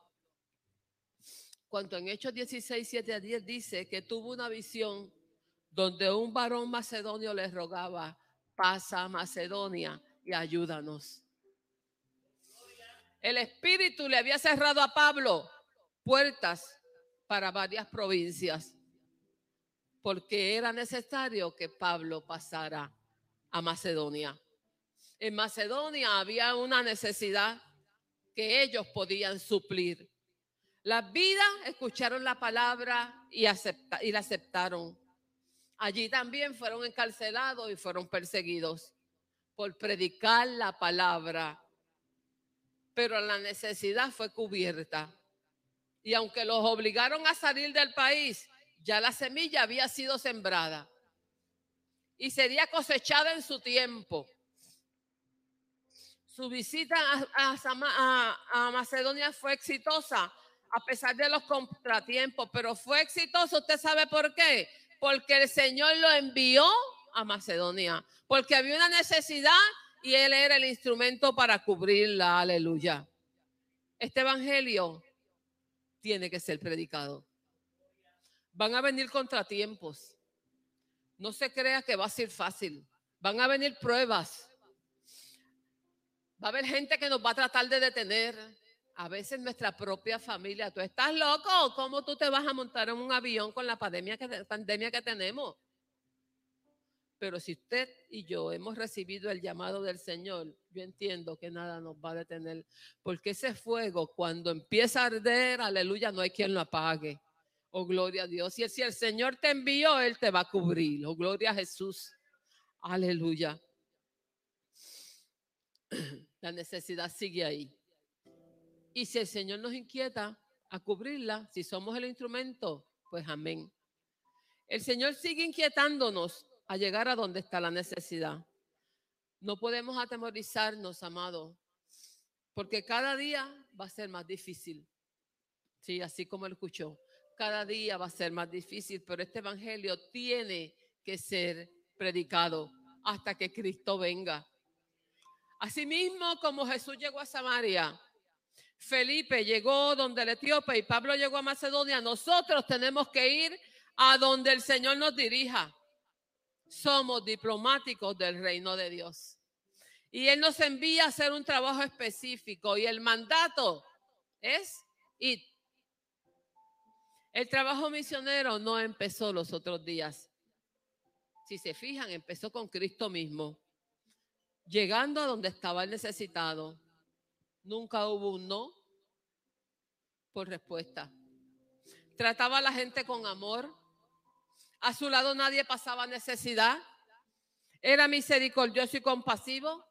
Cuando 1.67 1.97
en 1.97 2.09
Hechos 2.09 2.31
16, 2.31 2.87
7 2.87 3.15
a 3.15 3.19
10 3.19 3.43
dice 3.43 3.87
que 3.87 4.03
tuvo 4.03 4.31
una 4.31 4.47
visión 4.47 5.11
donde 5.71 6.11
un 6.11 6.31
varón 6.31 6.69
macedonio 6.69 7.33
le 7.33 7.47
rogaba, 7.47 8.15
pasa 8.55 9.01
a 9.01 9.09
Macedonia 9.09 9.99
y 10.23 10.33
ayúdanos. 10.33 11.23
El 13.23 13.37
Espíritu 13.37 14.07
le 14.07 14.19
había 14.19 14.37
cerrado 14.37 14.83
a 14.83 14.93
Pablo 14.93 15.49
puertas 16.03 16.79
para 17.25 17.49
varias 17.49 17.87
provincias 17.87 18.75
porque 20.03 20.57
era 20.57 20.73
necesario 20.73 21.55
que 21.55 21.69
Pablo 21.69 22.25
pasara 22.25 22.91
a 23.51 23.61
Macedonia. 23.61 24.37
En 25.17 25.33
Macedonia 25.33 26.19
había 26.19 26.55
una 26.55 26.83
necesidad 26.83 27.59
que 28.35 28.61
ellos 28.61 28.85
podían 28.87 29.39
suplir. 29.39 30.11
Las 30.83 31.09
vidas 31.13 31.47
escucharon 31.65 32.25
la 32.25 32.37
palabra 32.37 33.27
y, 33.31 33.45
y 34.01 34.11
la 34.11 34.19
aceptaron. 34.19 34.99
Allí 35.77 36.09
también 36.09 36.53
fueron 36.53 36.83
encarcelados 36.83 37.71
y 37.71 37.77
fueron 37.77 38.05
perseguidos 38.09 38.93
por 39.55 39.77
predicar 39.77 40.49
la 40.49 40.77
palabra. 40.77 41.63
Pero 42.93 43.21
la 43.21 43.39
necesidad 43.39 44.11
fue 44.11 44.29
cubierta. 44.29 45.09
Y 46.03 46.13
aunque 46.13 46.43
los 46.43 46.57
obligaron 46.65 47.25
a 47.25 47.33
salir 47.33 47.71
del 47.71 47.93
país, 47.93 48.49
ya 48.83 48.99
la 48.99 49.11
semilla 49.11 49.63
había 49.63 49.87
sido 49.87 50.17
sembrada 50.17 50.89
y 52.17 52.31
sería 52.31 52.67
cosechada 52.67 53.33
en 53.33 53.41
su 53.41 53.59
tiempo. 53.59 54.29
Su 56.27 56.49
visita 56.49 56.95
a, 57.35 58.71
Macedonia 58.71 59.31
fue 59.31 59.53
exitosa 59.53 60.31
a 60.71 60.83
pesar 60.85 61.15
de 61.15 61.29
los 61.29 61.43
contratiempos, 61.43 62.49
pero 62.51 62.75
fue 62.75 63.01
exitoso. 63.01 63.59
¿Usted 63.59 63.79
sabe 63.79 64.07
por 64.07 64.33
qué? 64.33 64.67
Porque 64.99 65.43
el 65.43 65.49
Señor 65.49 65.95
lo 65.97 66.09
envió 66.11 66.65
a 67.13 67.23
Macedonia, 67.23 68.03
porque 68.27 68.55
había 68.55 68.75
una 68.75 68.89
necesidad 68.89 69.51
y 70.01 70.15
Él 70.15 70.33
era 70.33 70.55
el 70.55 70.65
instrumento 70.65 71.35
para 71.35 71.63
cubrirla. 71.63 72.39
Aleluya. 72.39 73.07
Este 73.99 74.21
evangelio 74.21 75.03
tiene 76.01 76.29
que 76.29 76.39
ser 76.39 76.59
predicado. 76.59 77.25
Van 78.53 78.75
a 78.75 78.81
venir 78.81 79.09
contratiempos. 79.09 80.15
No 81.17 81.33
se 81.33 81.51
crea 81.51 81.81
que 81.81 81.95
va 81.95 82.05
a 82.05 82.09
ser 82.09 82.29
fácil. 82.29 82.87
Van 83.19 83.39
a 83.39 83.47
venir 83.47 83.77
pruebas. 83.79 84.47
Va 86.41 86.47
a 86.47 86.49
haber 86.49 86.65
gente 86.65 86.97
que 86.97 87.09
nos 87.09 87.23
va 87.23 87.31
a 87.31 87.35
tratar 87.35 87.67
de 87.67 87.79
detener. 87.79 88.35
A 88.95 89.09
veces 89.09 89.39
nuestra 89.39 89.75
propia 89.75 90.19
familia. 90.19 90.69
¿Tú 90.69 90.81
estás 90.81 91.15
loco? 91.15 91.73
¿Cómo 91.75 92.03
tú 92.03 92.15
te 92.15 92.29
vas 92.29 92.45
a 92.45 92.53
montar 92.53 92.89
en 92.89 92.97
un 92.97 93.11
avión 93.11 93.51
con 93.51 93.65
la 93.65 93.77
pandemia 93.77 94.17
que, 94.17 95.01
tenemos? 95.01 95.55
Pero 97.17 97.39
si 97.39 97.53
usted 97.53 97.89
y 98.09 98.25
yo 98.25 98.51
hemos 98.51 98.77
recibido 98.77 99.31
el 99.31 99.41
llamado 99.41 99.81
del 99.81 99.97
Señor, 99.97 100.55
yo 100.69 100.83
entiendo 100.83 101.37
que 101.37 101.49
nada 101.49 101.79
nos 101.79 101.95
va 101.95 102.11
a 102.11 102.15
detener. 102.15 102.65
Porque 103.01 103.31
ese 103.31 103.55
fuego, 103.55 104.13
cuando 104.13 104.51
empieza 104.51 105.01
a 105.01 105.05
arder, 105.05 105.61
aleluya, 105.61 106.11
no 106.11 106.21
hay 106.21 106.29
quien 106.29 106.53
lo 106.53 106.59
apague. 106.59 107.19
Oh, 107.75 107.87
gloria 107.87 108.23
a 108.23 108.27
Dios. 108.27 108.59
Y 108.59 108.69
si 108.69 108.83
el 108.83 108.93
Señor 108.93 109.37
te 109.37 109.49
envió, 109.49 109.99
Él 109.99 110.19
te 110.19 110.29
va 110.29 110.41
a 110.41 110.49
cubrir. 110.49 111.07
Oh, 111.07 111.15
gloria 111.15 111.49
a 111.49 111.55
Jesús. 111.55 112.13
Aleluya. 112.81 113.59
la 116.41 116.51
necesidad 116.51 117.11
sigue 117.11 117.43
ahí. 117.43 117.75
Y 118.93 119.07
si 119.07 119.17
el 119.17 119.25
Señor 119.25 119.59
nos 119.59 119.73
inquieta 119.73 120.39
a 120.69 120.79
cubrirla, 120.81 121.49
si 121.51 121.63
somos 121.63 121.97
el 121.97 122.05
instrumento, 122.05 122.87
pues 123.09 123.27
amén. 123.27 123.73
El 124.67 124.83
Señor 124.83 125.15
sigue 125.15 125.43
inquietándonos 125.43 126.45
a 126.67 126.77
llegar 126.77 127.07
a 127.07 127.15
donde 127.15 127.39
está 127.39 127.59
la 127.59 127.71
necesidad. 127.71 128.45
No 129.39 129.57
podemos 129.57 129.97
atemorizarnos, 129.97 131.01
amado, 131.01 131.57
porque 132.53 132.85
cada 132.85 133.17
día 133.17 133.51
va 133.81 133.85
a 133.85 133.89
ser 133.89 134.09
más 134.09 134.27
difícil. 134.27 134.87
Sí, 135.79 136.01
así 136.01 136.27
como 136.27 136.45
él 136.45 136.51
escuchó, 136.51 136.99
cada 137.35 137.65
día 137.65 137.97
va 137.97 138.05
a 138.05 138.09
ser 138.09 138.31
más 138.31 138.49
difícil, 138.49 139.03
pero 139.03 139.23
este 139.23 139.39
evangelio 139.39 139.97
tiene 140.09 140.75
que 141.03 141.17
ser 141.17 141.69
predicado 141.97 142.71
hasta 143.03 143.35
que 143.35 143.51
Cristo 143.51 143.97
venga. 143.97 144.47
Asimismo, 145.59 146.37
como 146.41 146.65
Jesús 146.65 146.97
llegó 146.97 147.19
a 147.19 147.25
Samaria, 147.25 147.99
Felipe 148.77 149.45
llegó 149.45 149.95
donde 149.95 150.23
el 150.23 150.29
etíope 150.29 150.77
y 150.77 150.83
Pablo 150.83 151.15
llegó 151.15 151.37
a 151.37 151.41
Macedonia, 151.41 152.01
nosotros 152.01 152.65
tenemos 152.65 153.09
que 153.09 153.45
ir 153.45 153.59
a 153.95 154.17
donde 154.17 154.51
el 154.51 154.61
Señor 154.61 154.97
nos 154.97 155.15
dirija. 155.15 155.73
Somos 156.67 157.23
diplomáticos 157.23 158.17
del 158.17 158.41
reino 158.41 158.75
de 158.75 158.89
Dios. 158.89 159.37
Y 160.11 160.27
Él 160.27 160.39
nos 160.39 160.59
envía 160.59 161.05
a 161.05 161.07
hacer 161.07 161.31
un 161.31 161.43
trabajo 161.43 161.81
específico 161.81 162.77
y 162.77 162.85
el 162.85 162.99
mandato 162.99 163.83
es 164.41 164.83
ir. 165.17 165.52
El 167.33 167.49
trabajo 167.49 167.89
misionero 167.89 168.59
no 168.59 168.79
empezó 168.79 169.33
los 169.33 169.51
otros 169.53 169.83
días. 169.83 170.29
Si 171.47 171.57
se 171.57 171.73
fijan, 171.73 172.11
empezó 172.11 172.51
con 172.51 172.67
Cristo 172.67 173.09
mismo, 173.09 173.59
llegando 174.65 175.19
a 175.19 175.25
donde 175.25 175.47
estaba 175.47 175.83
el 175.83 175.89
necesitado. 175.89 176.79
Nunca 177.63 178.07
hubo 178.07 178.35
un 178.35 178.47
no 178.47 178.77
por 180.31 180.47
respuesta. 180.47 181.11
Trataba 182.17 182.59
a 182.59 182.61
la 182.61 182.71
gente 182.71 183.03
con 183.03 183.25
amor. 183.25 183.75
A 184.81 184.93
su 184.93 185.09
lado 185.09 185.33
nadie 185.33 185.65
pasaba 185.65 186.05
necesidad. 186.05 186.77
Era 187.81 188.07
misericordioso 188.07 188.97
y 188.97 189.01
compasivo. 189.01 189.83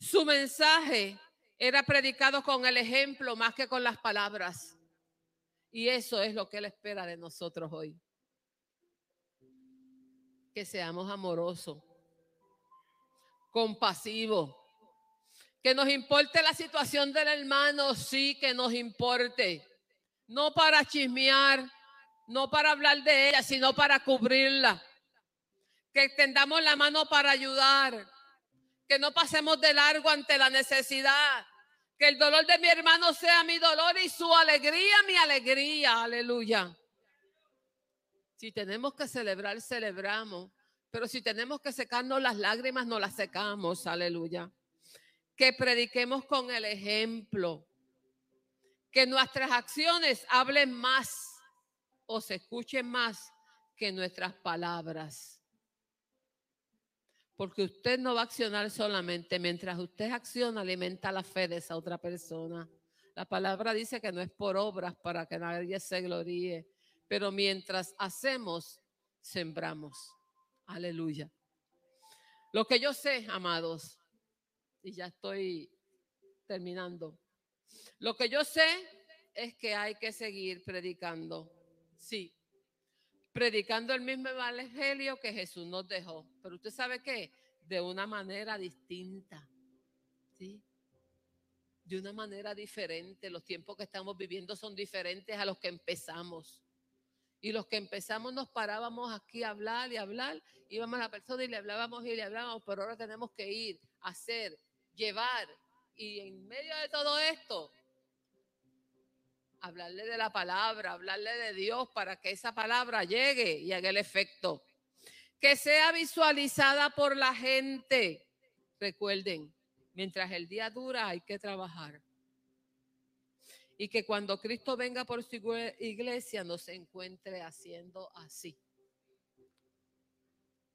Su 0.00 0.24
mensaje 0.24 1.18
era 1.58 1.82
predicado 1.82 2.42
con 2.42 2.64
el 2.64 2.78
ejemplo 2.78 3.36
más 3.36 3.54
que 3.54 3.68
con 3.68 3.84
las 3.84 3.98
palabras. 3.98 4.77
Y 5.70 5.88
eso 5.88 6.22
es 6.22 6.34
lo 6.34 6.48
que 6.48 6.58
Él 6.58 6.64
espera 6.64 7.06
de 7.06 7.16
nosotros 7.16 7.70
hoy. 7.72 7.98
Que 10.54 10.64
seamos 10.64 11.10
amorosos, 11.10 11.82
compasivos, 13.50 14.54
que 15.62 15.74
nos 15.74 15.88
importe 15.88 16.42
la 16.42 16.54
situación 16.54 17.12
del 17.12 17.28
hermano, 17.28 17.94
sí 17.94 18.38
que 18.40 18.54
nos 18.54 18.72
importe. 18.72 19.66
No 20.26 20.52
para 20.52 20.84
chismear, 20.84 21.70
no 22.28 22.50
para 22.50 22.70
hablar 22.70 23.02
de 23.02 23.28
ella, 23.28 23.42
sino 23.42 23.74
para 23.74 24.02
cubrirla. 24.04 24.82
Que 25.92 26.04
extendamos 26.04 26.62
la 26.62 26.76
mano 26.76 27.06
para 27.06 27.30
ayudar. 27.30 28.06
Que 28.86 28.98
no 28.98 29.12
pasemos 29.12 29.60
de 29.60 29.74
largo 29.74 30.08
ante 30.08 30.38
la 30.38 30.48
necesidad. 30.48 31.46
Que 31.98 32.08
el 32.08 32.18
dolor 32.18 32.46
de 32.46 32.58
mi 32.58 32.68
hermano 32.68 33.12
sea 33.12 33.42
mi 33.42 33.58
dolor 33.58 33.98
y 33.98 34.08
su 34.08 34.32
alegría 34.32 35.02
mi 35.06 35.16
alegría. 35.16 36.04
Aleluya. 36.04 36.76
Si 38.36 38.52
tenemos 38.52 38.94
que 38.94 39.08
celebrar, 39.08 39.60
celebramos. 39.60 40.52
Pero 40.90 41.08
si 41.08 41.20
tenemos 41.20 41.60
que 41.60 41.72
secarnos 41.72 42.22
las 42.22 42.36
lágrimas, 42.36 42.86
no 42.86 43.00
las 43.00 43.16
secamos. 43.16 43.86
Aleluya. 43.86 44.50
Que 45.34 45.52
prediquemos 45.52 46.24
con 46.24 46.50
el 46.50 46.64
ejemplo. 46.64 47.66
Que 48.92 49.06
nuestras 49.06 49.50
acciones 49.50 50.24
hablen 50.30 50.72
más 50.72 51.10
o 52.06 52.20
se 52.20 52.36
escuchen 52.36 52.86
más 52.86 53.32
que 53.76 53.92
nuestras 53.92 54.34
palabras. 54.34 55.37
Porque 57.38 57.62
usted 57.62 58.00
no 58.00 58.16
va 58.16 58.22
a 58.22 58.24
accionar 58.24 58.68
solamente. 58.68 59.38
Mientras 59.38 59.78
usted 59.78 60.10
acciona, 60.10 60.62
alimenta 60.62 61.12
la 61.12 61.22
fe 61.22 61.46
de 61.46 61.58
esa 61.58 61.76
otra 61.76 61.96
persona. 61.96 62.68
La 63.14 63.24
palabra 63.26 63.72
dice 63.72 64.00
que 64.00 64.10
no 64.10 64.20
es 64.20 64.28
por 64.28 64.56
obras 64.56 64.96
para 64.96 65.24
que 65.24 65.38
nadie 65.38 65.78
se 65.78 66.00
gloríe. 66.00 66.68
Pero 67.06 67.30
mientras 67.30 67.94
hacemos, 67.96 68.80
sembramos. 69.20 69.96
Aleluya. 70.66 71.30
Lo 72.52 72.64
que 72.64 72.80
yo 72.80 72.92
sé, 72.92 73.24
amados, 73.30 74.00
y 74.82 74.90
ya 74.90 75.06
estoy 75.06 75.70
terminando. 76.44 77.20
Lo 78.00 78.16
que 78.16 78.28
yo 78.28 78.42
sé 78.42 78.66
es 79.32 79.54
que 79.54 79.76
hay 79.76 79.94
que 79.94 80.10
seguir 80.10 80.64
predicando. 80.64 81.52
Sí, 81.96 82.34
predicando 83.32 83.94
el 83.94 84.00
mismo 84.00 84.28
evangelio 84.28 85.18
que 85.18 85.32
Jesús 85.32 85.66
nos 85.66 85.86
dejó. 85.86 86.26
Pero 86.42 86.56
usted 86.56 86.70
sabe 86.70 87.02
qué? 87.02 87.32
De 87.60 87.80
una 87.80 88.06
manera 88.06 88.58
distinta. 88.58 89.48
¿Sí? 90.36 90.62
De 91.84 91.98
una 91.98 92.12
manera 92.12 92.54
diferente. 92.54 93.30
Los 93.30 93.44
tiempos 93.44 93.76
que 93.76 93.84
estamos 93.84 94.16
viviendo 94.16 94.56
son 94.56 94.74
diferentes 94.74 95.36
a 95.36 95.44
los 95.44 95.58
que 95.58 95.68
empezamos. 95.68 96.62
Y 97.40 97.52
los 97.52 97.66
que 97.66 97.76
empezamos 97.76 98.32
nos 98.32 98.48
parábamos 98.48 99.12
aquí 99.12 99.44
a 99.44 99.50
hablar 99.50 99.92
y 99.92 99.96
hablar, 99.96 100.42
íbamos 100.68 100.98
a 100.98 101.04
la 101.04 101.10
persona 101.10 101.44
y 101.44 101.48
le 101.48 101.56
hablábamos 101.56 102.04
y 102.04 102.16
le 102.16 102.24
hablábamos, 102.24 102.62
pero 102.66 102.82
ahora 102.82 102.96
tenemos 102.96 103.30
que 103.32 103.50
ir, 103.50 103.80
hacer, 104.00 104.58
llevar. 104.94 105.48
Y 105.94 106.20
en 106.20 106.48
medio 106.48 106.76
de 106.78 106.88
todo 106.88 107.18
esto, 107.20 107.70
hablarle 109.60 110.06
de 110.06 110.16
la 110.16 110.30
palabra, 110.30 110.92
hablarle 110.92 111.32
de 111.36 111.54
Dios 111.54 111.88
para 111.90 112.20
que 112.20 112.30
esa 112.30 112.54
palabra 112.54 113.04
llegue 113.04 113.58
y 113.58 113.72
haga 113.72 113.90
el 113.90 113.96
efecto. 113.96 114.62
Que 115.40 115.56
sea 115.56 115.92
visualizada 115.92 116.90
por 116.90 117.16
la 117.16 117.34
gente. 117.34 118.26
Recuerden, 118.80 119.52
mientras 119.94 120.30
el 120.32 120.48
día 120.48 120.70
dura 120.70 121.08
hay 121.08 121.20
que 121.20 121.38
trabajar. 121.38 122.00
Y 123.76 123.88
que 123.88 124.04
cuando 124.04 124.40
Cristo 124.40 124.76
venga 124.76 125.04
por 125.04 125.22
su 125.22 125.36
iglesia 125.78 126.42
nos 126.42 126.68
encuentre 126.68 127.42
haciendo 127.42 128.10
así. 128.16 128.58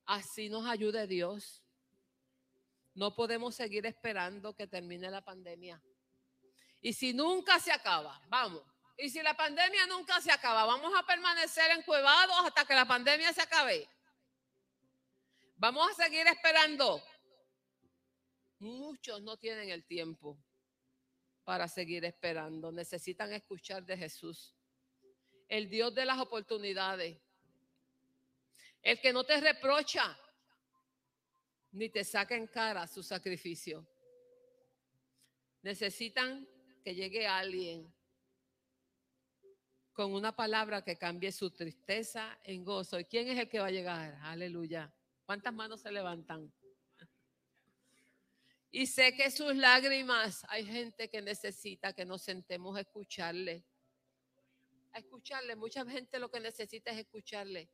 Así 0.05 0.49
nos 0.49 0.65
ayude 0.65 1.07
Dios. 1.07 1.61
No 2.95 3.15
podemos 3.15 3.55
seguir 3.55 3.85
esperando 3.85 4.53
que 4.53 4.67
termine 4.67 5.09
la 5.09 5.21
pandemia. 5.21 5.81
Y 6.81 6.93
si 6.93 7.13
nunca 7.13 7.59
se 7.59 7.71
acaba, 7.71 8.21
vamos, 8.27 8.61
y 8.97 9.09
si 9.09 9.21
la 9.21 9.35
pandemia 9.35 9.87
nunca 9.87 10.21
se 10.21 10.31
acaba, 10.31 10.65
vamos 10.65 10.93
a 10.97 11.05
permanecer 11.05 11.71
encuevados 11.71 12.35
hasta 12.45 12.65
que 12.65 12.75
la 12.75 12.85
pandemia 12.85 13.33
se 13.33 13.41
acabe. 13.41 13.89
Vamos 15.55 15.89
a 15.89 16.03
seguir 16.03 16.27
esperando. 16.27 17.03
Muchos 18.59 19.21
no 19.21 19.37
tienen 19.37 19.69
el 19.69 19.85
tiempo 19.85 20.37
para 21.43 21.67
seguir 21.67 22.05
esperando. 22.05 22.71
Necesitan 22.71 23.33
escuchar 23.33 23.83
de 23.83 23.97
Jesús. 23.97 24.55
El 25.49 25.69
Dios 25.69 25.93
de 25.93 26.05
las 26.05 26.19
oportunidades. 26.19 27.17
El 28.81 28.99
que 29.01 29.11
no 29.11 29.23
te 29.23 29.39
reprocha 29.41 30.17
ni 31.71 31.89
te 31.89 32.03
saca 32.03 32.35
en 32.35 32.47
cara 32.47 32.85
su 32.87 33.01
sacrificio. 33.01 33.87
Necesitan 35.63 36.47
que 36.83 36.93
llegue 36.93 37.25
alguien 37.25 37.91
con 39.93 40.11
una 40.13 40.35
palabra 40.35 40.83
que 40.83 40.97
cambie 40.97 41.31
su 41.31 41.51
tristeza 41.51 42.39
en 42.43 42.65
gozo. 42.65 42.99
¿Y 42.99 43.05
quién 43.05 43.27
es 43.27 43.37
el 43.37 43.47
que 43.47 43.59
va 43.59 43.67
a 43.67 43.71
llegar? 43.71 44.19
Aleluya. 44.23 44.91
¿Cuántas 45.25 45.53
manos 45.53 45.81
se 45.81 45.91
levantan? 45.91 46.51
Y 48.71 48.87
sé 48.87 49.15
que 49.15 49.29
sus 49.29 49.55
lágrimas, 49.55 50.43
hay 50.49 50.65
gente 50.65 51.07
que 51.09 51.21
necesita 51.21 51.93
que 51.93 52.05
nos 52.05 52.23
sentemos 52.23 52.75
a 52.75 52.81
escucharle. 52.81 53.63
A 54.91 54.97
escucharle. 54.97 55.55
Mucha 55.55 55.85
gente 55.85 56.17
lo 56.17 56.31
que 56.31 56.39
necesita 56.39 56.91
es 56.91 56.97
escucharle. 56.97 57.69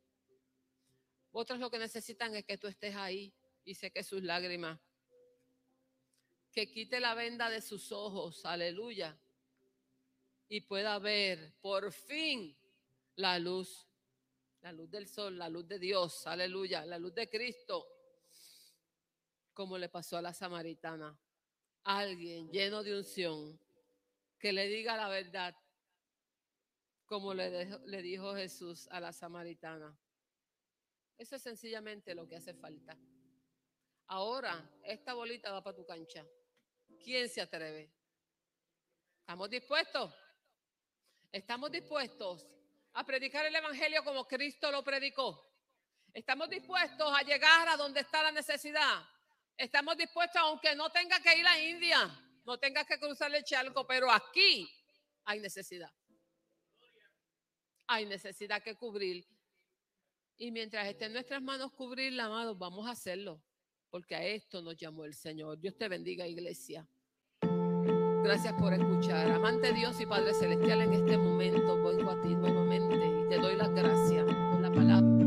Otros 1.32 1.58
lo 1.60 1.72
que 1.72 1.80
necesitan 1.80 2.36
es 2.36 2.44
que 2.44 2.58
tú 2.58 2.68
estés 2.68 2.96
ahí 2.96 3.34
y 3.64 3.76
sé 3.76 3.92
que 3.92 4.04
sus 4.04 4.22
lágrimas. 4.22 4.78
Que 6.52 6.70
quite 6.70 7.00
la 7.00 7.14
venda 7.14 7.50
de 7.50 7.62
sus 7.62 7.94
ojos. 7.94 8.46
Aleluya 8.46 9.18
y 10.50 10.62
pueda 10.62 10.98
ver 10.98 11.54
por 11.62 11.94
fin 11.94 12.58
la 13.16 13.38
luz, 13.38 13.88
la 14.62 14.72
luz 14.72 14.90
del 14.90 15.08
sol, 15.08 15.38
la 15.38 15.48
luz 15.48 15.68
de 15.68 15.78
Dios, 15.78 16.26
aleluya, 16.26 16.84
la 16.86 16.98
luz 16.98 17.14
de 17.14 17.30
Cristo, 17.30 17.88
como 19.54 19.78
le 19.78 19.90
pasó 19.90 20.18
a 20.18 20.22
la 20.22 20.34
samaritana. 20.34 21.18
Alguien 21.84 22.50
lleno 22.52 22.84
de 22.84 22.98
unción 22.98 23.60
que 24.40 24.52
le 24.52 24.68
diga 24.68 24.98
la 24.98 25.08
verdad, 25.08 25.56
como 27.06 27.34
le, 27.34 27.78
le 27.86 28.02
dijo 28.02 28.36
Jesús 28.36 28.88
a 28.90 29.00
la 29.00 29.14
samaritana. 29.14 29.98
Eso 31.18 31.36
es 31.36 31.42
sencillamente 31.42 32.16
lo 32.16 32.28
que 32.28 32.38
hace 32.38 32.54
falta. 32.54 32.98
Ahora, 34.08 34.68
esta 34.84 35.14
bolita 35.14 35.52
va 35.52 35.64
para 35.64 35.76
tu 35.76 35.86
cancha. 35.86 36.26
¿Quién 37.04 37.30
se 37.30 37.42
atreve? 37.42 37.92
¿Estamos 39.20 39.50
dispuestos? 39.50 40.12
¿Estamos 41.32 41.72
dispuestos 41.72 42.48
a 42.94 43.06
predicar 43.06 43.46
el 43.46 43.56
Evangelio 43.56 44.04
como 44.04 44.28
Cristo 44.28 44.72
lo 44.72 44.84
predicó? 44.84 45.48
¿Estamos 46.12 46.50
dispuestos 46.50 47.08
a 47.16 47.22
llegar 47.22 47.68
a 47.68 47.78
donde 47.78 48.00
está 48.00 48.24
la 48.24 48.32
necesidad? 48.32 49.04
¿Estamos 49.56 49.96
dispuestos, 49.96 50.42
aunque 50.42 50.74
no 50.76 50.90
tenga 50.90 51.20
que 51.20 51.38
ir 51.38 51.46
a 51.46 51.62
India, 51.62 51.98
no 52.46 52.58
tenga 52.58 52.84
que 52.84 52.98
cruzar 52.98 53.34
el 53.36 53.44
charco, 53.44 53.86
pero 53.86 54.12
aquí 54.12 54.68
hay 55.26 55.40
necesidad? 55.40 55.92
Hay 57.88 58.06
necesidad 58.06 58.64
que 58.64 58.76
cubrir. 58.76 59.28
Y 60.38 60.52
mientras 60.52 60.88
esté 60.88 61.06
en 61.06 61.14
nuestras 61.14 61.42
manos 61.42 61.74
cubrirla, 61.74 62.26
amados, 62.26 62.58
vamos 62.58 62.88
a 62.88 62.92
hacerlo, 62.92 63.44
porque 63.92 64.16
a 64.16 64.24
esto 64.24 64.62
nos 64.62 64.78
llamó 64.78 65.06
el 65.06 65.14
Señor. 65.14 65.60
Dios 65.60 65.78
te 65.78 65.88
bendiga, 65.88 66.26
iglesia. 66.26 66.88
Gracias 68.24 68.54
por 68.54 68.74
escuchar. 68.74 69.32
Amante 69.32 69.74
Dios 69.74 70.00
y 70.02 70.06
Padre 70.06 70.34
Celestial, 70.34 70.82
en 70.82 70.94
este 70.94 71.18
momento 71.18 71.84
vengo 71.84 72.12
a 72.12 72.22
ti 72.22 72.36
nuevamente 72.36 72.96
y 72.96 73.30
te 73.30 73.38
doy 73.38 73.56
las 73.56 73.72
gracias 73.74 74.26
por 74.26 74.60
la 74.62 74.72
palabra. 74.72 75.19